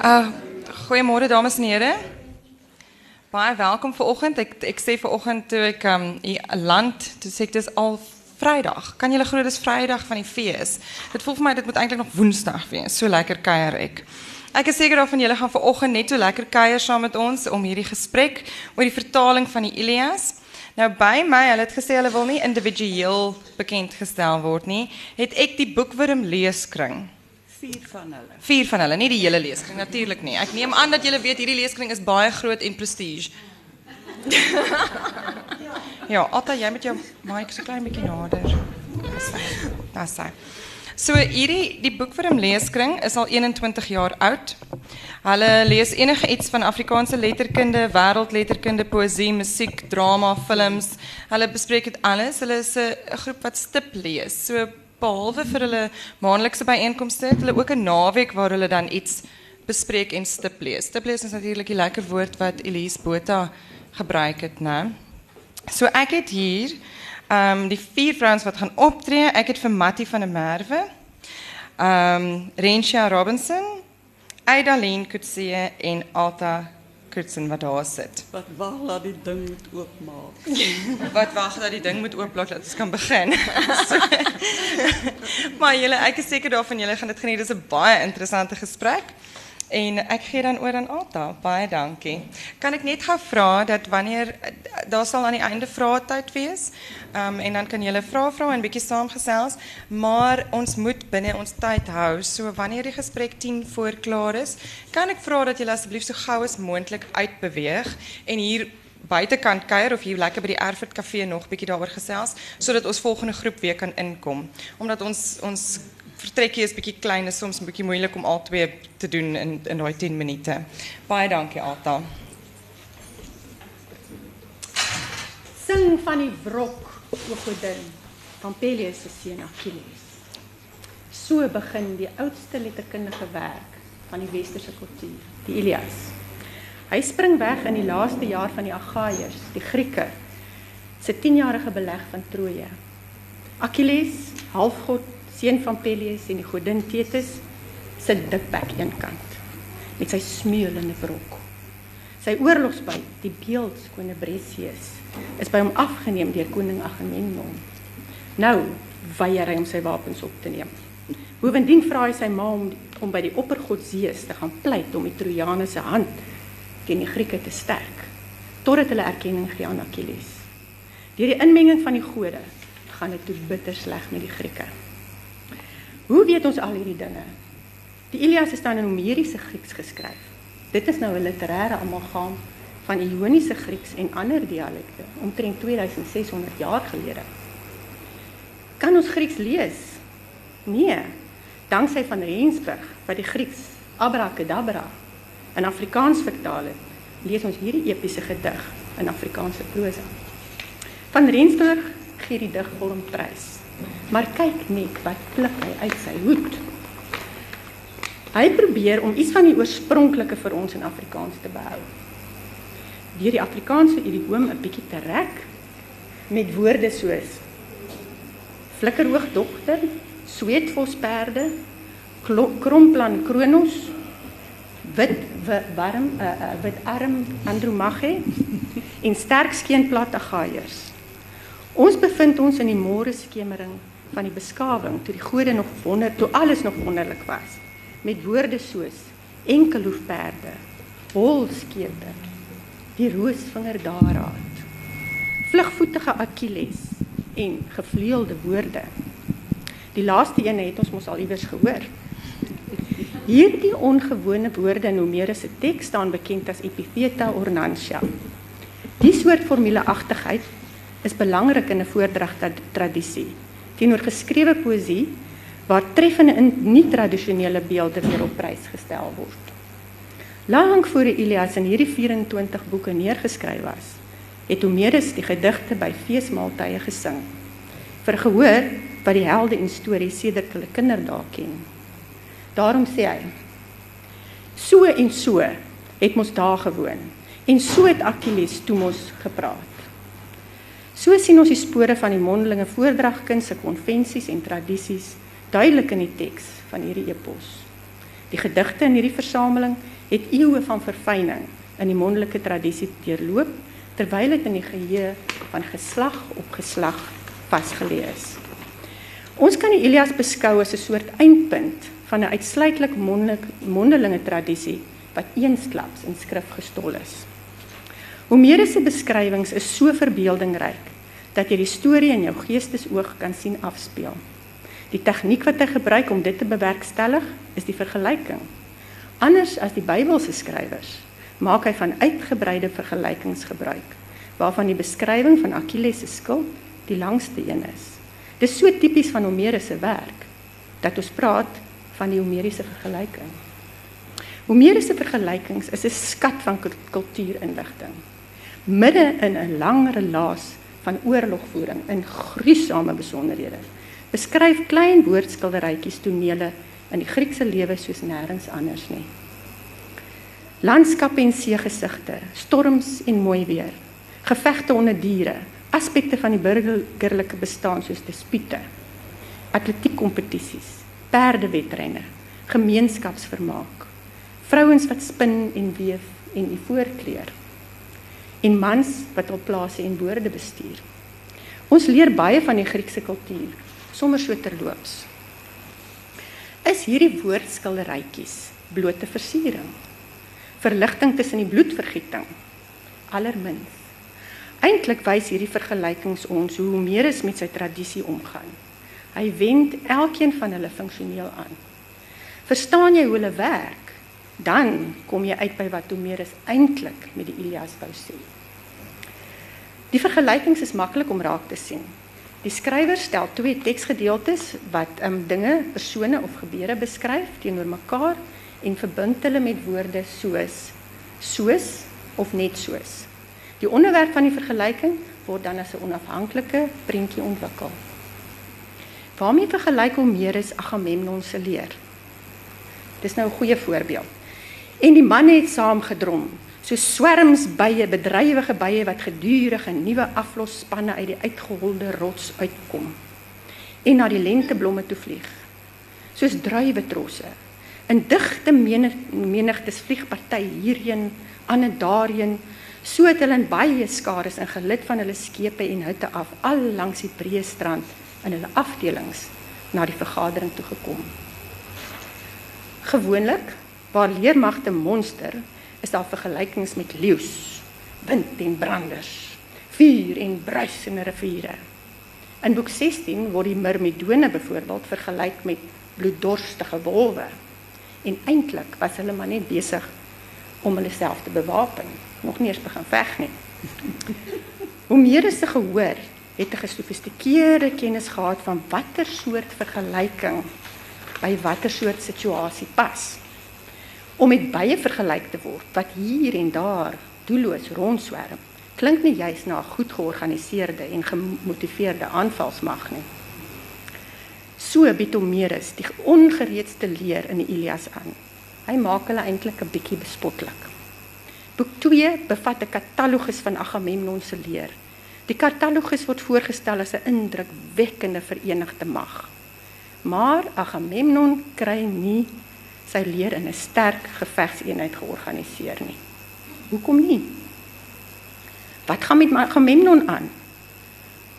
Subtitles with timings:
[0.00, 0.28] Uh
[0.88, 1.96] goeiemôre dames en here.
[3.30, 4.38] Baie welkom vanoggend.
[4.38, 8.00] Ek ek sê vanoggend toe ek um hier land, toe sê ek dis al
[8.40, 8.96] Vrydag.
[8.98, 10.78] Kan julle glo dis Vrydag van die fees?
[11.12, 12.96] Dit voel vir my dit moet eintlik nog Woensdag wees.
[12.96, 14.02] So lekker kuier ek.
[14.56, 17.64] Ek is seker daarvan julle gaan vanoggend net so lekker kuier saam met ons om
[17.68, 18.42] hierdie gesprek
[18.74, 20.34] oor die vertaling van die Ilias.
[20.76, 24.86] Nou by my, hulle het gesê hulle wil nie individueel bekend gestel word nie,
[25.20, 27.04] het ek die boekwurm leeskring.
[27.62, 28.36] Vier van hulle.
[28.42, 30.32] Vier van hulle, nie die hele leeskring natuurlik nie.
[30.34, 33.30] Ek neem aan dat julle weet hierdie leeskring is baie groot en prestige.
[36.14, 36.96] ja, Atta, jy met jou
[37.30, 38.42] mic so klein bietjie nader.
[38.98, 40.26] Dis sy.
[40.98, 44.56] So hierdie die boekwurm leeskring is al 21 jaar oud.
[45.22, 50.96] Hulle lees enige iets van Afrikaanse letterkunde, wêreldletterkunde, poësie, musiek, drama, films.
[51.30, 52.42] Hulle bespreek dit alles.
[52.42, 54.46] Hulle is 'n groep wat stip lees.
[54.50, 54.66] So
[55.02, 55.82] behalwe vir hulle
[56.22, 59.22] maandelikse byeenkomste het hulle ook 'n naweek waar hulle dan iets
[59.66, 60.90] bespreek en stip lees.
[61.24, 63.50] Is natuurlik die lekker woord wat Elise Botha
[63.92, 64.92] gebruik het, né?
[65.70, 66.74] So ek het hier
[67.30, 69.30] um, die vier vrouens wat gaan optree.
[69.30, 70.82] Ek het vir Mattie van der Merwe,
[71.78, 73.82] um, Rensha Robinson,
[74.44, 76.70] Aidalene Kutsie en Alta
[77.12, 78.24] Kurtsen wat daar sit.
[78.30, 80.36] Wat wag dat die ding moet oopmaak.
[81.18, 83.34] wat wag dat die ding moet oopblok dat ons kan begin.
[83.88, 83.98] so,
[85.60, 87.42] maar julle, ek is seker daarvan julle gaan dit geniet.
[87.42, 89.12] Dit is 'n baie interessante gesprek.
[89.72, 91.30] En ek gee dan oor aan Alta.
[91.40, 92.18] Baie dankie.
[92.60, 94.34] Kan ek net gou vra dat wanneer
[94.92, 96.66] daar sal aan die einde vrae tyd wees,
[97.16, 99.56] um, en dan kan julle vra vra en 'n bietjie saamgesels,
[99.88, 102.22] maar ons moet binne ons tyd hou.
[102.22, 104.56] So wanneer die gesprek 10 voor klaar is,
[104.90, 108.68] kan ek vra dat julle asseblief so gou as moontlik uitbeweeg en hier
[109.08, 113.00] buitekant kuier of hier lekker by die Erfurt Kafee nog bietjie daaroor gesels sodat ons
[113.00, 114.50] volgende groep weer kan inkom.
[114.78, 115.80] Omdat ons ons
[116.22, 118.68] vertrekkie is bietjie klein, is soms bietjie moeilik om al twee
[119.02, 120.58] te doen in in daai 10 minute.
[121.08, 121.98] Baie dankie Alta.
[125.66, 127.84] Sing van die wrok, o godin,
[128.42, 130.08] van Peleus se seun Achilles.
[131.12, 133.78] So begin die oudste letterkundige werk
[134.10, 136.10] van die westerse kultuur, die Ilias.
[136.92, 140.10] Hy spring weg in die laaste jaar van die Agaiërs, die Grieke,
[141.00, 142.68] se 10-jarige beleg van Troje.
[143.64, 145.06] Achilles, halfgod
[145.42, 147.32] seun van Peleus en die godin Thetis
[148.02, 149.38] sit dikbek eenkant
[149.98, 151.38] met sy smeulende brok.
[152.22, 154.92] Sy oorlogsbyt, die beeldskone Brescius,
[155.42, 157.56] is by hom afgeneem deur koning Agamemnon.
[158.38, 158.54] Nou
[159.18, 160.70] weier hy om sy wapens op te neem.
[161.40, 162.70] Bovendien vra hy sy ma om
[163.02, 166.22] om by die oppergod Zeus te gaan pleit om die Trojane se hand
[166.86, 168.04] teen die Grieke te sterk
[168.62, 170.30] totdat hulle erkenning gee aan Achilles.
[171.18, 172.44] Deur die inmenging van die gode
[172.94, 174.70] gaan dit toe bitter sleg met die Grieke.
[176.06, 177.24] Hoe weet ons al hierdie dinge?
[178.10, 180.28] Die Ilias is dan in Homeriese Grieks geskryf.
[180.72, 182.36] Dit is nou 'n literêre amalgam
[182.84, 187.22] van Ioniese Grieks en ander dialekte omtrent 2600 jaar gelede.
[188.76, 189.78] Kan ons Grieks lees?
[190.64, 190.98] Nee.
[191.68, 193.58] Danksy van Rensburg wat die Grieks
[193.96, 194.84] Abracadabra
[195.54, 196.82] in Afrikaans vertaal het,
[197.22, 200.00] lees ons hierdie epiese gedig in Afrikaanse prosa.
[201.10, 201.78] Van Rensburg
[202.16, 203.61] gee die dig vol prys.
[204.10, 206.58] Maar kyk net wat pluk hy uit sy hoed.
[208.32, 211.80] Hy probeer om iets van die oorspronklike vir ons in Afrikaans te behou.
[213.20, 215.46] Deur die Afrikaanse idioom 'n bietjie te rek
[216.28, 217.40] met woorde soos
[218.82, 219.78] flikkerhoogdogter,
[220.26, 221.50] sweetvosperde,
[222.60, 223.90] kromplan kronos,
[224.94, 225.18] wit
[225.76, 228.18] warm 'n uh, uh, wit arm andromaghe
[229.02, 230.91] en sterk skeenplat agaiers.
[231.72, 233.72] Ons bevind ons in die môre skemering
[234.12, 237.56] van die beskawing toe die gode nog wonder toe alles nog wonderlik was
[238.04, 238.98] met woorde soos
[239.48, 240.52] enkelhoefperde,
[241.14, 242.12] holskete,
[242.98, 244.60] die roosvinger daaraat,
[245.50, 246.84] vlugvoetige Achilles
[247.40, 248.84] en gevleuelde woorde.
[249.96, 251.84] Die laaste een het ons mos al iewers gehoor.
[253.26, 258.02] Hierdie ongewone woorde in Homerus se teks staan bekend as epitheta ornantia.
[259.00, 260.46] Die soort formuleagtigheid
[261.02, 263.34] is belangrik in 'n voordragtradisie
[263.76, 265.08] teenoor geskrewe poësie
[265.66, 269.44] waar treffende en nie-tradisionele beelde weer op prys gestel word.
[270.46, 273.86] Lank voor die Ilias in hierdie 24 boeke neergeskryf was,
[274.46, 277.22] het Homerus die gedigte by feesmaaltye gesing
[278.02, 278.64] vir gehoor
[279.04, 281.52] wat die helde en stories sedert hulle kinderdae ken.
[282.56, 283.20] Daarom sê hy:
[284.58, 286.98] So en so het mos daar gewoon
[287.46, 289.71] en so het Achilles toe mos gepraat.
[291.02, 295.16] So sien ons die spore van die mondelinge voordragkuns se konvensies en tradisies
[295.50, 297.48] duidelik in die teks van hierdie epos.
[298.30, 299.74] Die gedigte in hierdie versameling
[300.12, 301.48] het eeue van verfyning
[301.82, 303.50] in die mondelike tradisie deurloop
[303.98, 305.08] terwyl dit in die geheue
[305.50, 307.02] van geslag op geslag
[307.50, 308.36] vasgelê is.
[309.42, 312.94] Ons kan die Ilias beskou as 'n soort eindpunt van 'n uitsluitlik
[313.66, 314.78] mondelinge tradisie
[315.14, 317.26] wat eensklaps in skrif gestol is.
[318.28, 320.91] Homerus se beskrywings is so verbeeldingryk
[321.34, 324.16] dat jy die storie in jou geestesoog kan sien afspeel.
[324.92, 327.24] Die tegniek wat hy gebruik om dit te bewerkstellig,
[327.56, 328.42] is die vergelyking.
[329.22, 330.98] Anders as die Bybelse skrywers,
[331.42, 333.96] maak hy van uitgebreide vergelykings gebruik,
[334.36, 336.48] waarvan die beskrywing van Achilles se skild
[336.88, 337.88] die langste een is.
[338.38, 340.26] Dit is so tipies van Homerus se werk
[340.82, 341.60] dat ons praat
[341.96, 343.30] van die Homeriese vergelyking.
[344.48, 346.58] Homerus se vergelykings is 'n skat van
[346.90, 347.94] kultuurinligting.
[348.64, 353.60] Midde in 'n lang relaas van oorlogvoering in gruisame besonderhede
[354.12, 356.50] beskryf klein woordskilderytjies tonele
[356.92, 359.04] in die Griekse lewe soos nêrens anders nie.
[360.62, 363.72] Landskappe en seegesigte, storms en mooi weer,
[364.28, 365.38] gevegte onder diere,
[365.72, 368.60] aspekte van die burgerlike bestaan soos dispute,
[369.56, 372.04] atletiekkompetisies, perdewedrenne,
[372.52, 373.86] gemeenskapsvermaak,
[374.52, 376.04] vrouens wat spin en weef
[376.36, 377.32] en ivoorkleur
[378.42, 380.80] en mans wat op plase en woorde bestuur.
[381.72, 383.54] Ons leer baie van die Griekse kultuur
[383.92, 385.04] sommer so terloops.
[386.68, 389.68] Is hierdie woordskilderytjies blote versiering?
[390.62, 392.24] Verligting tussen die bloedvergieting?
[393.12, 393.80] Allermins.
[394.62, 398.46] Eintlik wys hierdie vergelykings ons hoe Homerus met sy tradisie omgaan.
[399.12, 401.56] Hy wend elkeen van hulle funksioneel aan.
[402.48, 403.81] Verstaan jy hoe hulle werk?
[404.42, 408.16] Dan kom jy uit by wat Homerus eintlik met die Ilias wou sê.
[409.92, 411.82] Die vergelykings is maklik om raak te sien.
[412.42, 418.16] Die skrywer stel twee teksgedeeltes wat um, dinge, persone of gebeure beskryf teenoor mekaar
[418.66, 420.72] en verbind hulle met woorde soos
[421.22, 421.66] soos
[422.18, 423.04] of net soos.
[423.62, 424.96] Die onderwerp van die vergelyking
[425.28, 427.70] word dan as 'n onafhanklike prentjie ontwikkel.
[429.18, 431.70] Waarmee vergelyk Homerus Agamemnon se leer?
[433.00, 434.21] Dis nou 'n goeie voorbeeld.
[434.82, 436.26] En die manne het saam gedrom,
[436.62, 442.94] so swerms bye, bedrywige bye wat gedurig 'n nuwe aflosspanne uit die uitgeholde rots uitkom
[443.82, 445.28] en na die lenteblomme toe vlieg.
[446.14, 447.30] Soos druiwetrosse.
[447.90, 451.10] In digte menigtes vlieg party hierheen,
[451.46, 452.38] ander daarheen,
[452.82, 456.62] so het hulle in baie skares in gelid van hulle skepe en hutte af al
[456.78, 457.84] langs die breë strand
[458.24, 459.26] in hulle afdelings
[459.72, 461.02] na die vergadering toe gekom.
[462.82, 463.54] Gewoonlik
[463.92, 465.34] waar leermagte monster
[465.80, 467.60] is daar vergelykings met leeu's,
[468.06, 469.36] wind en branders,
[469.76, 471.54] vuur en bruisende riviere.
[472.42, 475.60] In boek 16 word die Myrmidone byvoorbeeld vergelyk met
[475.94, 477.28] bloeddorstige wolwe.
[478.02, 479.84] En eintlik was hulle maar net besig
[480.62, 481.86] om hulle self te bewapen,
[482.22, 483.30] nog nie eens begin veg nie.
[484.88, 486.00] Hoe meer is se gehoor
[486.36, 490.42] het 'n gesofistikeerde kennis gehad van watter soort vergelyking
[491.20, 493.18] by watter soort situasie pas
[494.22, 496.94] om met baie vergelyk te word wat hier en daar
[497.26, 498.38] doelloos rondswerm
[498.78, 503.02] klink nie juis na 'n goed georganiseerde en gemotiveerde aanvalsmag nie.
[504.56, 508.14] So bied Homerus die ongereedste leer in die Ilias aan.
[508.66, 510.60] Hy maak hulle eintlik 'n bietjie bespotlik.
[511.56, 514.70] Boek 2 bevat 'n katalogus van Agamemnon se leer.
[515.26, 519.28] Die katalogus word voorgestel as 'n indrukwekkende verenigde mag.
[520.02, 522.26] Maar Agamemnon kry nie
[522.92, 525.96] sy leer in 'n sterk gevegseenheid georganiseer nie.
[526.68, 527.22] Hoekom nie?
[528.86, 530.30] Wat gaan met Agamemnon aan?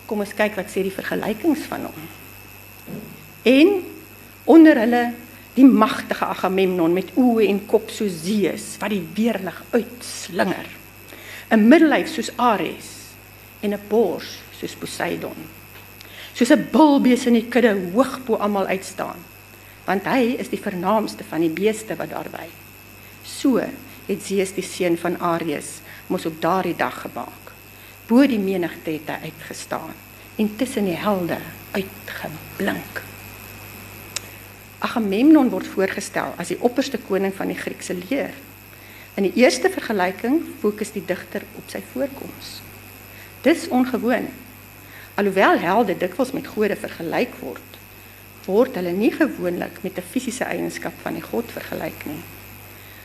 [0.06, 2.08] Kom ons kyk wat sê die vergelykings van hom.
[3.42, 3.68] En
[4.44, 5.12] onder hulle
[5.54, 10.66] die magtige Agamemnon met oë en kop soos Zeus wat die weerlig uitslinger.
[11.50, 13.14] 'n Middellyf soos Ares
[13.60, 15.36] en 'n bors soos Poseidon.
[16.34, 19.33] Soos 'n bulbees in die kudde hoog bo almal uitstaan
[19.84, 22.46] want hy is die vernaamste van die beeste wat daar by.
[23.24, 23.60] So
[24.06, 27.52] het Zeus die seun van Ares mos op daardie dag gemaak.
[28.08, 29.94] Bo die menigte het hy uitgestaan
[30.36, 31.38] en tussen die helde
[31.72, 33.02] uitgeblink.
[34.84, 38.34] Agamemnon word voorgestel as die opperste koning van die Griekse leer.
[39.16, 42.58] In die eerste vergelyking fokus die digter op sy voorkoms.
[43.46, 44.26] Dis ongewoon.
[45.14, 47.78] Alhoewel helde dikwels met gode vergelyk word,
[48.46, 52.22] word hulle nie gewoonlik met 'n fisiese eienskap van die god vergelyk nie.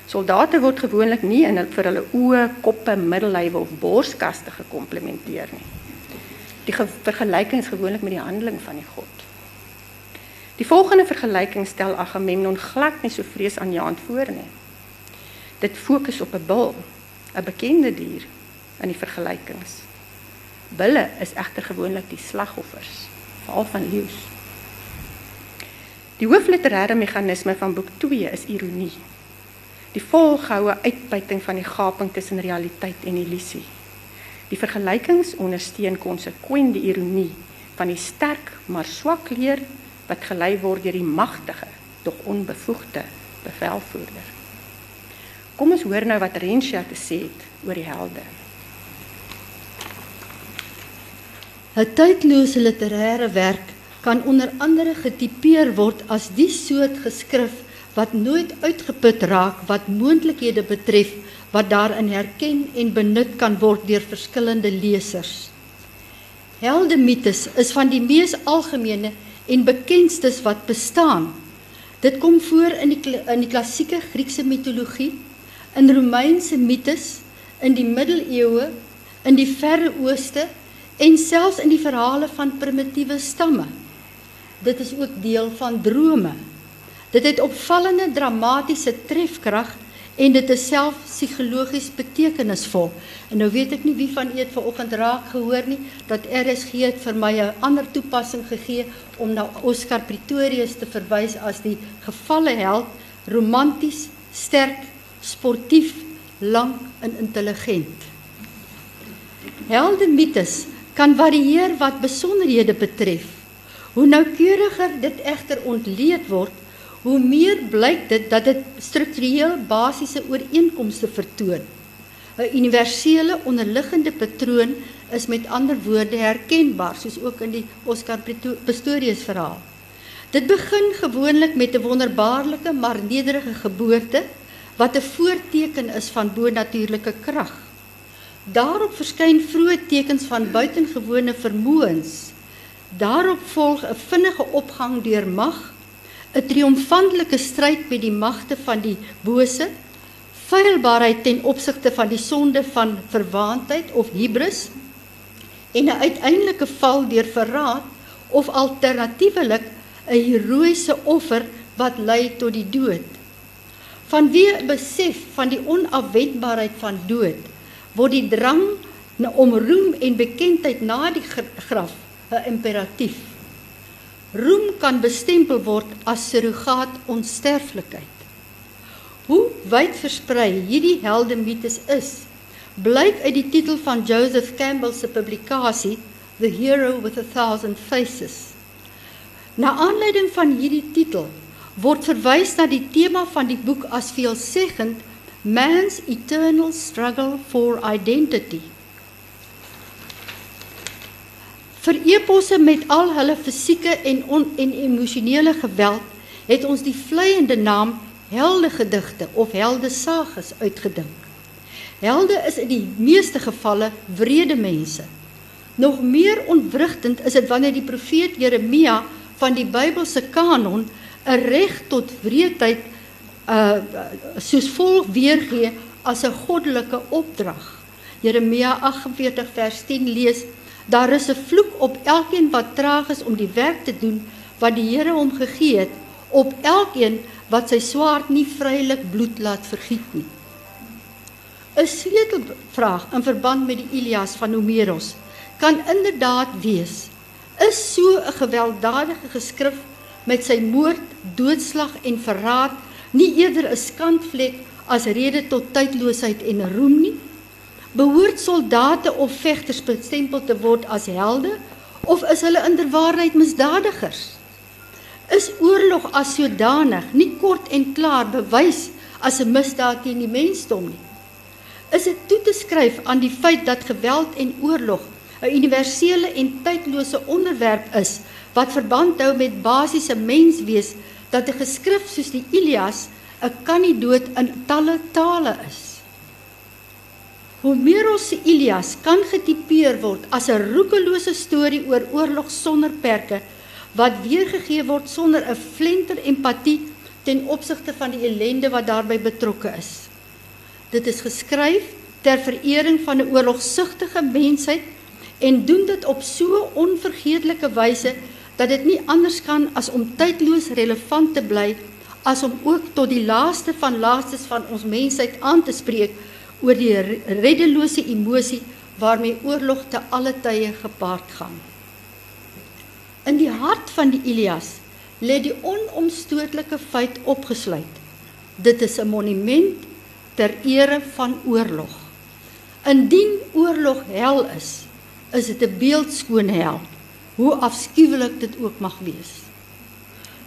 [0.05, 5.67] Soldate word gewoonlik nie in vir hulle oë, koppe, middellywe of borskaste gekomplementeer nie.
[6.65, 9.25] Die vergelyking is gewoonlik met die handeling van die god.
[10.55, 14.50] Die volgende vergelyking stel Agamemnon glad nie so vreesaanjaend voor nie.
[15.60, 16.75] Dit fokus op 'n bul,
[17.36, 18.25] 'n bekende dier
[18.81, 19.72] in die vergelykings.
[20.69, 23.08] Bulle is egter gewoonlik die slagoffers,
[23.46, 24.38] veral van leeu's.
[26.19, 28.91] Die hoofliterêre meganisme van boek 2 is ironie.
[29.93, 33.63] Die volgehoue uitbuiting van die gaping tussen realiteit en illusie.
[34.49, 37.31] Die vergelykings ondersteun konsekwent die ironie
[37.77, 39.63] van die sterk maar swak leer
[40.09, 41.71] wat gelei word deur die magtige
[42.03, 43.05] tog onbevoegde
[43.45, 44.27] bevelvoerder.
[45.55, 48.27] Kom ons hoor nou wat Rensha te sê het oor die helde.
[51.79, 57.63] 'n Tydlose literêre werk kan onder andere getipeer word as die soort geskrif
[57.98, 61.12] wat nooit uitgeput raak wat moontlikhede betref
[61.51, 65.50] wat daarin herken en benut kan word deur verskillende lesers.
[66.60, 69.12] Heldemites is van die mees algemene
[69.50, 71.32] en bekendstes wat bestaan.
[72.03, 75.12] Dit kom voor in die in die klassieke Griekse mitologie,
[75.75, 77.20] in Romeinse mites,
[77.62, 78.70] in die middeleeue,
[79.24, 80.48] in die verre ooste
[81.00, 83.65] en selfs in die verhale van primitiewe stamme.
[84.60, 86.34] Dit is ook deel van drome.
[87.10, 89.72] Dit het opvallende dramatiese trefkrag
[90.20, 92.89] en dit is self psigologies betekenisvol.
[93.32, 95.80] En nou weet ek nie wie van u het vanoggend raak gehoor nie
[96.12, 98.86] dat RSG het vir my 'n ander toepassing gegee
[99.18, 102.88] om na Oscar Pretorius te verwys as die gevalle held,
[103.28, 104.84] romanties, sterk,
[105.22, 105.94] sportief,
[106.39, 107.98] lank en intelligent.
[109.68, 113.38] Heldemites kan varieer wat besonderhede betref.
[113.93, 116.53] Hoe noukeuriger dit egter ontleed word,
[117.01, 121.63] hoe meer blyk dit dat dit struktureel basiese ooreenkomste vertoon.
[122.39, 124.75] 'n Universele onderliggende patroon
[125.12, 128.19] is met ander woorde herkenbaar, soos ook in die Oscar
[128.65, 129.58] Pistorius verhaal.
[130.31, 134.24] Dit begin gewoonlik met 'n wonderbaarlike maar nederige geboorte
[134.77, 137.53] wat 'n voorteken is van bonatuurlike krag.
[138.43, 142.31] Daarop verskyn vroeë tekens van buitengewone vermoëns.
[142.98, 145.74] Daarop volg 'n vinnige opgang deur mag
[146.34, 149.69] 'n triomfantelike stryd met die magte van die bose,
[150.48, 154.69] feilbaarheid ten opsigte van die sonde van verwaandheid of hubris
[155.72, 157.86] en 'n uiteindelike val deur verraad
[158.29, 159.63] of alternatiefelik
[160.08, 163.05] 'n heroïese offer wat lei tot die dood.
[164.08, 167.38] Vanweë besef van die onafwendbaarheid van dood,
[167.93, 168.62] word die drang
[169.36, 171.25] om roem en bekendheid na die
[171.69, 171.93] graf
[172.31, 173.17] 'n imperatief.
[174.33, 178.15] Roem kan bestempel word as surrogaat onsterflikheid.
[179.25, 182.12] Hoe wyd versprei hierdie heldemites is,
[182.77, 185.98] blyk uit die titel van Joseph Campbell se publikasie
[186.39, 188.53] The Hero with a Thousand Faces.
[189.57, 191.27] Na aanleiding van hierdie titel
[191.81, 195.01] word verwys na die tema van die boek as veelzeggend
[195.43, 198.62] Man's Eternal Struggle for Identity.
[201.89, 207.55] Vir eposse met al hulle fisieke en on, en emosionele geweld het ons die vleiende
[207.58, 207.96] naam
[208.29, 211.25] heldegedigte of heldesages uitgedink.
[212.03, 215.08] Helde is in die meeste gevalle wrede mense.
[215.81, 219.00] Nog meer ontwrigtend is dit wanneer die profeet Jeremia
[219.41, 220.86] van die Bybelse kanon
[221.25, 222.86] 'n reg tot wreedheid
[223.50, 223.81] uh
[224.38, 227.81] soos volg weergee as 'n goddelike opdrag.
[228.22, 230.46] Jeremia 48 vers 10 lees
[230.89, 234.27] Daar is 'n vloek op elkeen wat traag is om die werk te doen
[234.58, 235.93] wat die Here hom gegee het,
[236.29, 237.19] op elkeen
[237.50, 240.25] wat sy swaard nie vrylik bloed laat vergiet nie.
[241.77, 245.15] 'n Sleutelvraag in verband met die Ilias van Homeros
[245.58, 247.08] kan inderdaad wees:
[247.67, 249.77] Is so 'n gewelddadige geskrif
[250.24, 251.01] met sy moord,
[251.36, 252.72] doodslag en verraad
[253.12, 254.53] nie eerder 'n skandvlek
[254.88, 257.15] as rede tot tydloosheid en roem nie?
[257.91, 261.55] Behoort soldate of vegters bestempel te word as helde
[262.05, 264.36] of is hulle inderwaarheid misdadigers?
[265.34, 268.89] Is oorlog as sodanig nie kort en klaar bewys
[269.25, 271.01] as 'n misdaad teen die mensdom nie?
[271.89, 275.01] Is dit toe te skryf aan die feit dat geweld en oorlog
[275.41, 278.19] 'n universele en tydlose onderwerp is
[278.53, 280.93] wat verband hou met basiese menswees
[281.31, 283.08] dat 'n geskrif soos die Ilias
[283.41, 285.88] 'n kandidaat in talle tale is?
[287.62, 293.42] Homeros se Ilias kan getipeer word as 'n roekelose storie oor oorlog sonder perke
[294.00, 296.80] wat weergegee word sonder 'n flenter empatie
[297.25, 300.08] ten opsigte van die ellende wat daarbey betrokke is.
[300.92, 301.84] Dit is geskryf
[302.24, 304.82] ter verering van 'n oorlogsugtige mensheid
[305.39, 308.16] en doen dit op so onvergeetlike wyse
[308.56, 311.75] dat dit nie anders kan as om tydloos relevant te bly
[312.24, 316.12] as om ook tot die laaste van laastes van ons mensheid aan te spreek
[316.62, 316.96] oor die
[317.42, 318.62] reddelose emosie
[319.00, 321.56] waarmee oorlog te alle tye gepaard gaan.
[323.30, 324.80] In die hart van die Ilias
[325.20, 327.96] lê die onomstotelike feit opgesluit.
[328.56, 329.84] Dit is 'n monument
[330.36, 331.96] ter ere van oorlog.
[332.86, 334.86] Indien oorlog hel is,
[335.32, 336.82] is dit 'n beeldskoon hel,
[337.36, 339.32] hoe afskuwelik dit ook mag wees.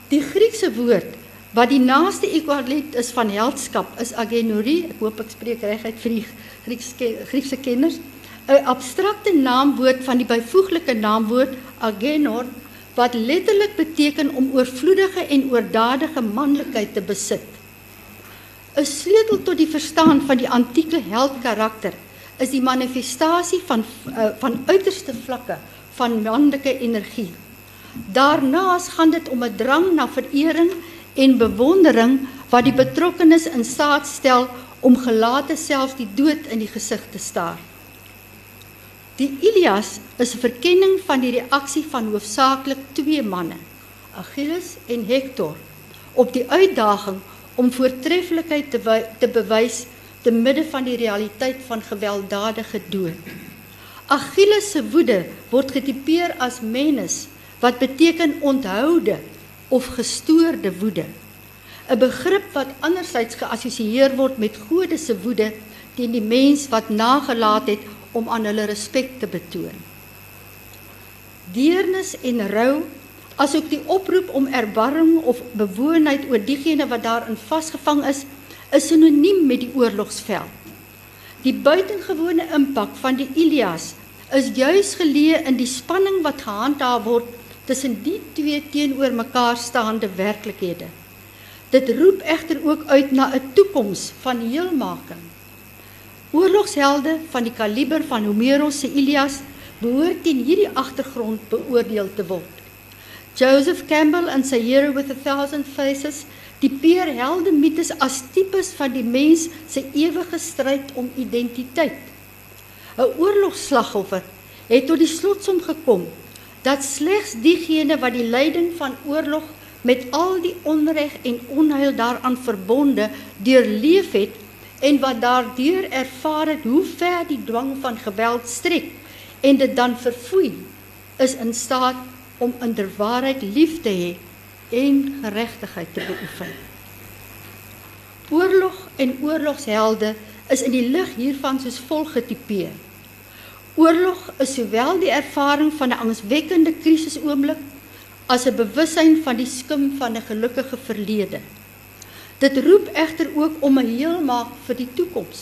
[0.08, 1.14] Die Griekse woord
[1.56, 4.86] wat die naaste ekwivalent is van heldskap is agenorie.
[4.88, 6.24] Ek hoop ek spreek reguit vir die
[7.28, 8.00] Griekse kenners.
[8.48, 12.46] 'n Abstrakte naamwoord van die byvoeglike naamwoord agenor
[12.96, 17.46] wat letterlik beteken om oorvloedige en oordadige manlikheid te besit.
[18.76, 21.92] 'n Sleutel tot die verstaan van die antieke heldkarakter
[22.38, 25.58] is die manifestasie van uh, van uiterste vlakke
[25.94, 27.30] van manlike energie.
[28.12, 30.72] Daarnaas gaan dit om 'n drang na verering
[31.14, 32.20] en bewondering
[32.52, 34.48] wat die betrokkenes in staat stel
[34.80, 37.60] om gelate selfs die dood in die gesig te staar.
[39.16, 43.56] Die Ilias is 'n verkenning van die reaksie van hoofsaaklik twee manne,
[44.16, 45.56] Achilles en Hector,
[46.12, 47.20] op die uitdaging
[47.54, 48.80] om voortreffelikheid te,
[49.18, 49.86] te bewys
[50.22, 53.18] te midde van die realiteit van gewelddadige dood.
[54.06, 57.26] Achilles se woede word getipeer as menes
[57.60, 59.18] wat beteken onthoude
[59.72, 61.08] of gestoorde woede.
[61.88, 65.52] 'n Begrip wat andersins geassosieer word met gode se woede
[65.96, 69.76] teen die mens wat nagelaat het om aan hulle respek te betoon.
[71.52, 72.84] Deernis en rou,
[73.36, 78.24] asook die oproep om erbarming of bewoonheid oor diegene wat daarin vasgevang is,
[78.72, 80.48] is sinoniem met die oorlogsveld.
[81.42, 83.92] Die buitengewone impak van die Ilias
[84.32, 87.28] is juis geleë in die spanning wat gehandhaaf word
[87.72, 90.90] tussen die twee teenoor mekaar staande werklikhede.
[91.72, 95.22] Dit roep egter ook uit na 'n toekoms van heelmaking.
[96.32, 99.40] Oorlogshelde van die kaliber van Homerus se Ilias
[99.78, 102.54] behoort in hierdie agtergrond beoordeel te word.
[103.34, 106.24] Joseph Campbell in sy Hero with a Thousand Faces
[106.60, 112.00] tipeer helde mites as tipes van die mens se ewige stryd om identiteit.
[112.98, 114.22] 'n Oorlogslagoffer
[114.68, 116.06] het tot die slotsom gekom
[116.62, 119.44] dat slegs diegene wat die lyding van oorlog
[119.82, 124.38] met al die onreg en onheil daaraan verbonde deurleef het
[124.80, 128.90] en wat daardeur ervaar het hoe ver die dwang van geweld strek
[129.40, 130.52] en dit dan verfoei
[131.18, 131.98] is in staat
[132.38, 134.12] om inderwaarheid lief te hê
[134.82, 136.52] en geregtigheid te beoefen.
[138.30, 140.14] Oorlog en oorlogshelde
[140.48, 142.72] is in die lig hiervan soos volg getipeer.
[143.72, 147.60] Oorlog is sowel die ervaring van 'n angswekkende krisisoomblik
[148.28, 151.40] as 'n bewussyn van die skim van 'n gelukkige verlede.
[152.38, 155.40] Dit roep egter ook om 'n heelmaak vir die toekoms.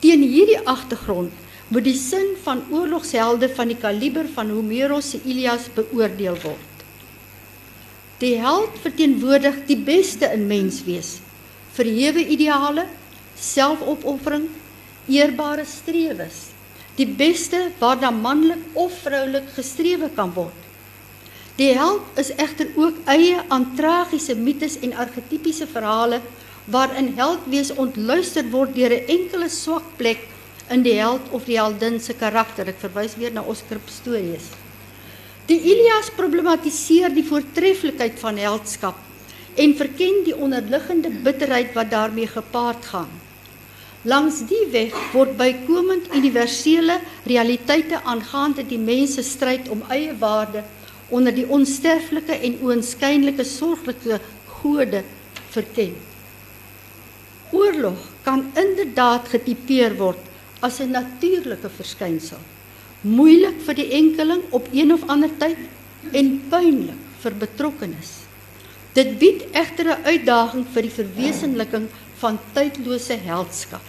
[0.00, 1.32] Teen hierdie agtergrond
[1.68, 6.76] moet die sin van oorlogshelde van die kaliber van Homerus se Ilias beoordeel word.
[8.18, 11.20] Die held verteenwoordig die beste in menswees,
[11.72, 12.86] verhewe ideale,
[13.38, 14.48] selfopoffering,
[15.06, 16.50] eerbare strewes
[17.00, 20.56] die beste waarna manlik of vroulik gestrewe kan word.
[21.56, 26.20] Die held is egter ook eie aan tragiese mites en argetipiese verhale
[26.72, 30.20] waarin held wees ontluister word deur 'n enkele swak plek
[30.70, 32.68] in die held of die heldin se karakter.
[32.68, 34.52] Ek verwys weer na Oskar Pistorius.
[35.46, 38.96] Die Ilias problematiseer die voortreffelikheid van heldskap
[39.56, 43.10] en verken die onderliggende bitterheid wat daarmee gepaard gaan.
[44.08, 50.62] Langs die weg word bykomend universele realiteite aangaande die mens se stryd om eie waarde
[51.12, 54.16] onder die onsterflike en oënskynlike sorglike
[54.62, 55.02] gode
[55.52, 55.92] verken.
[57.52, 60.22] Oorlog kan inderdaad getipeer word
[60.60, 62.40] as 'n natuurlike verskynsel.
[63.02, 65.58] Moeilik vir die enkeling op een of ander tyd
[66.12, 68.24] en pynlik vir betrokkenes.
[68.94, 71.88] Dit bied egter 'n uitdaging vir die verwesenliking
[72.20, 73.84] van tydlose heldskap.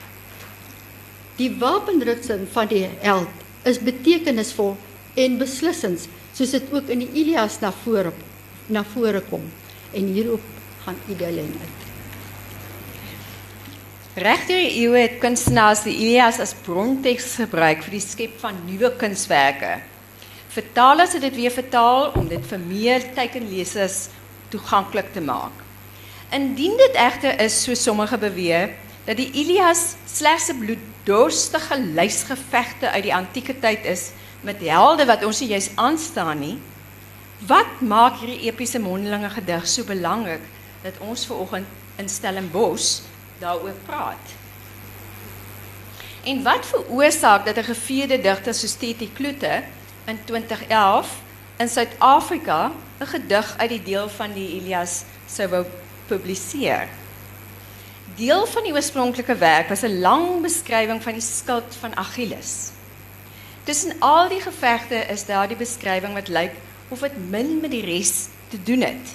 [1.40, 4.76] Die wapenrusting van die held is betekenisvol
[5.20, 8.14] en beslissend, soos dit ook in die Ilias na vore
[8.72, 9.44] na vore kom.
[9.92, 10.44] En hierop
[10.86, 11.80] gaan Idelen uit.
[14.22, 19.78] Regter eeue het kunstenaars die Ilias as bronteks gebruik vir die skep van nuwe kunswerke.
[20.52, 24.10] Vertalers het dit weer vertaal om dit vir meer teikenlesers
[24.52, 25.61] toeganklik te maak.
[26.32, 28.74] Indien dit egter is so sommige beweer
[29.06, 35.26] dat die Ilias slegs 'n bloeddorstige lysgevegte uit die antieke tyd is met helde wat
[35.26, 36.58] ons nie juis aanstaan nie,
[37.42, 40.44] Wat maak hierdie epiese mondelinge gedig so belangrik
[40.84, 43.02] dat ons ver oggend in Stellenbosch
[43.42, 44.36] daaroor praat?
[46.30, 49.64] En wat veroorsaak dat 'n gevierde digter soos Titi Kloete
[50.06, 51.10] in 2011
[51.58, 55.66] in Suid-Afrika 'n gedig uit die deel van die Ilias sou wou
[56.12, 56.90] publiseer?
[58.20, 62.72] Deel van die oorspronklike werk was 'n lang beskrywing van die skuld van Achilles.
[63.64, 66.54] Tussen al die gevegte is daar die beskrywing wat lyk
[66.90, 69.08] of dit min met die res te doen het.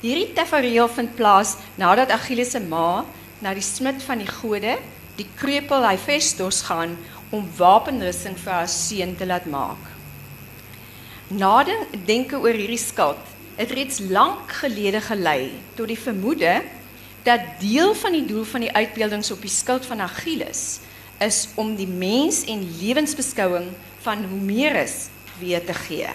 [0.00, 3.04] Hierdie tafereel vind plaas nadat Achilles se ma
[3.38, 4.78] na die smid van die gode
[5.16, 6.96] die kreupel Hephaestus gaan
[7.30, 9.82] om wapenrusting vir haar seun te laat maak.
[11.28, 16.62] Nadenke oor hierdie skuld het reeds lank gelede gelei tot die vermoede
[17.26, 20.78] dat deel van die doel van die uitbeeldings op die skild van Achilles
[21.18, 23.66] is om die mens en lewensbeskouing
[24.06, 26.06] van Homerus weer te gee.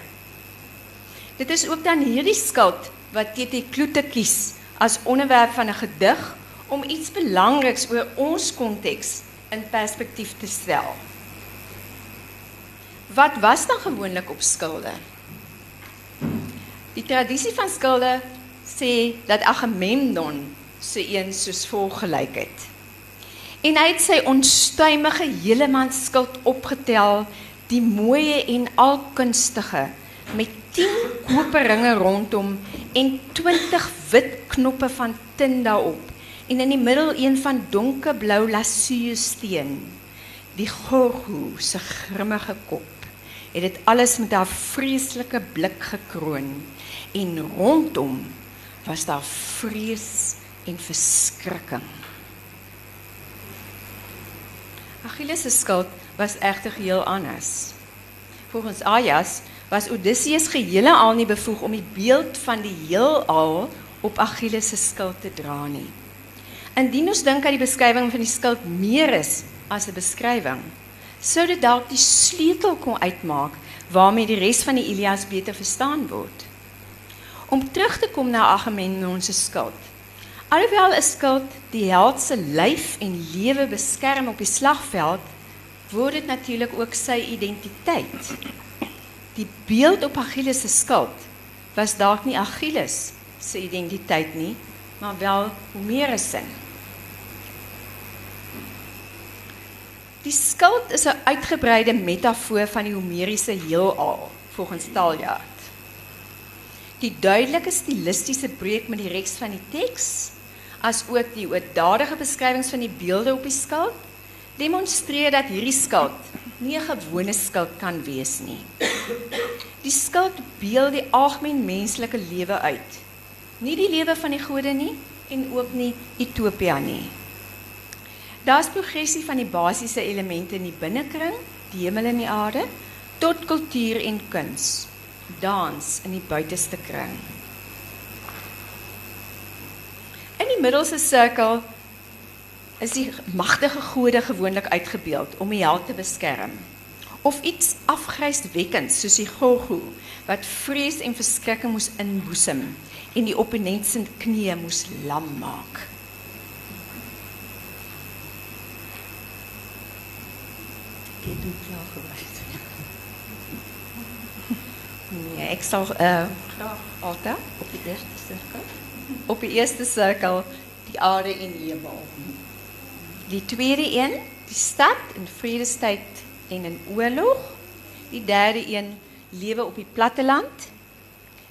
[1.35, 6.35] Dit is ook dan hierdie skild wat TT Kloete kies as onderwerp van 'n gedig
[6.67, 10.95] om iets belangriks oor ons konteks in perspektief te stel.
[13.13, 14.91] Wat was dan gewoonlik op skilde?
[16.93, 18.19] Die tradisie van skilde
[18.69, 20.43] sê dat Agamemnon
[20.77, 22.67] se een soos volg gelyk het.
[23.65, 27.23] En hy het sy onstuimige hele man skild opgetel,
[27.71, 29.87] die mooie en alkunstige
[30.37, 30.93] met 10
[31.25, 32.53] koperringe rondom
[32.93, 33.09] en
[33.41, 36.11] 20 wit knoppe van tin daarop
[36.45, 39.79] en in die middel een van donkerblou lasuursteen.
[40.59, 42.89] Die gorgo se grimmige kop
[43.53, 46.49] het dit alles met haar vreeslike blik gekroon
[47.13, 48.19] en rondom
[48.83, 51.85] was daar vrees en verskrikking.
[55.05, 57.73] Achilles se skuld was egter geheel anders.
[58.49, 63.69] Volgens Aias was Odysseus geheel al nie bevoeg om die beeld van die heelal
[64.01, 65.89] op Achilles se skuld te dra nie.
[66.75, 70.61] Indien ons dink aan die beskrywing van die skuld meer is as 'n beskrywing,
[71.19, 73.51] sou dit dalk die sleutel kon uitmaak
[73.91, 76.45] waarmee die res van die Ilias beter verstaan word.
[77.53, 79.81] Om terug te kom na Agamemnon se skuld.
[80.47, 85.21] Alhoewel 'n skuld die held se lyf en lewe beskerm op die slagveld,
[85.89, 88.33] word dit natuurlik ook sy identiteit.
[89.33, 91.17] Die beeld op Achilles se skuld
[91.73, 94.55] was dalk nie Achilles se identiteit nie,
[94.97, 96.41] maar wel Homerus se.
[100.21, 105.52] Die skuld is 'n uitgebreide metafoor van die Homeriese heelal, volgens Taljaard.
[107.03, 110.05] Die duidelike stilistiese breek met die res van die teks,
[110.79, 113.97] as ook die oordadige beskrywings van die beelde op die skuld,
[114.55, 116.29] demonstreer dat hierdie skuld
[116.63, 117.99] nie 'n gewone skuld kan
[118.45, 118.63] nie.
[119.83, 122.91] Die skuld beeld die algemeen menslike lewe uit.
[123.59, 124.95] Nie die lewe van die gode nie
[125.29, 127.09] en ook nie Utopia nie.
[128.45, 131.35] Daar's progressie van die basiese elemente in die binnekring,
[131.71, 132.63] die hemel en die aarde,
[133.19, 134.87] tot kultuur en kuns,
[135.39, 137.15] dans in die buiteste kring.
[140.37, 141.61] In die middelste sirkel
[142.83, 146.51] is die magtige gode gewoonlik uitgebeeld om die held te beskerm
[147.23, 149.79] of iets afgryswekkends soos die Gorgo
[150.27, 152.65] wat vrees en verskrikking moes inboesem
[153.13, 155.83] en die opponent se knieë moes lam maak.
[161.23, 162.32] Jy het klaar gewys.
[165.35, 168.63] Nee, ek sal uh graag Alta Op die eerste sirkel.
[169.25, 170.43] op die eerste sirkel
[170.91, 172.03] die aarde en hemel.
[173.29, 177.39] Die tweede een, die stad in vredestyd en in oorlog.
[178.09, 178.97] Die derde een,
[179.29, 180.69] lewe op die platteland.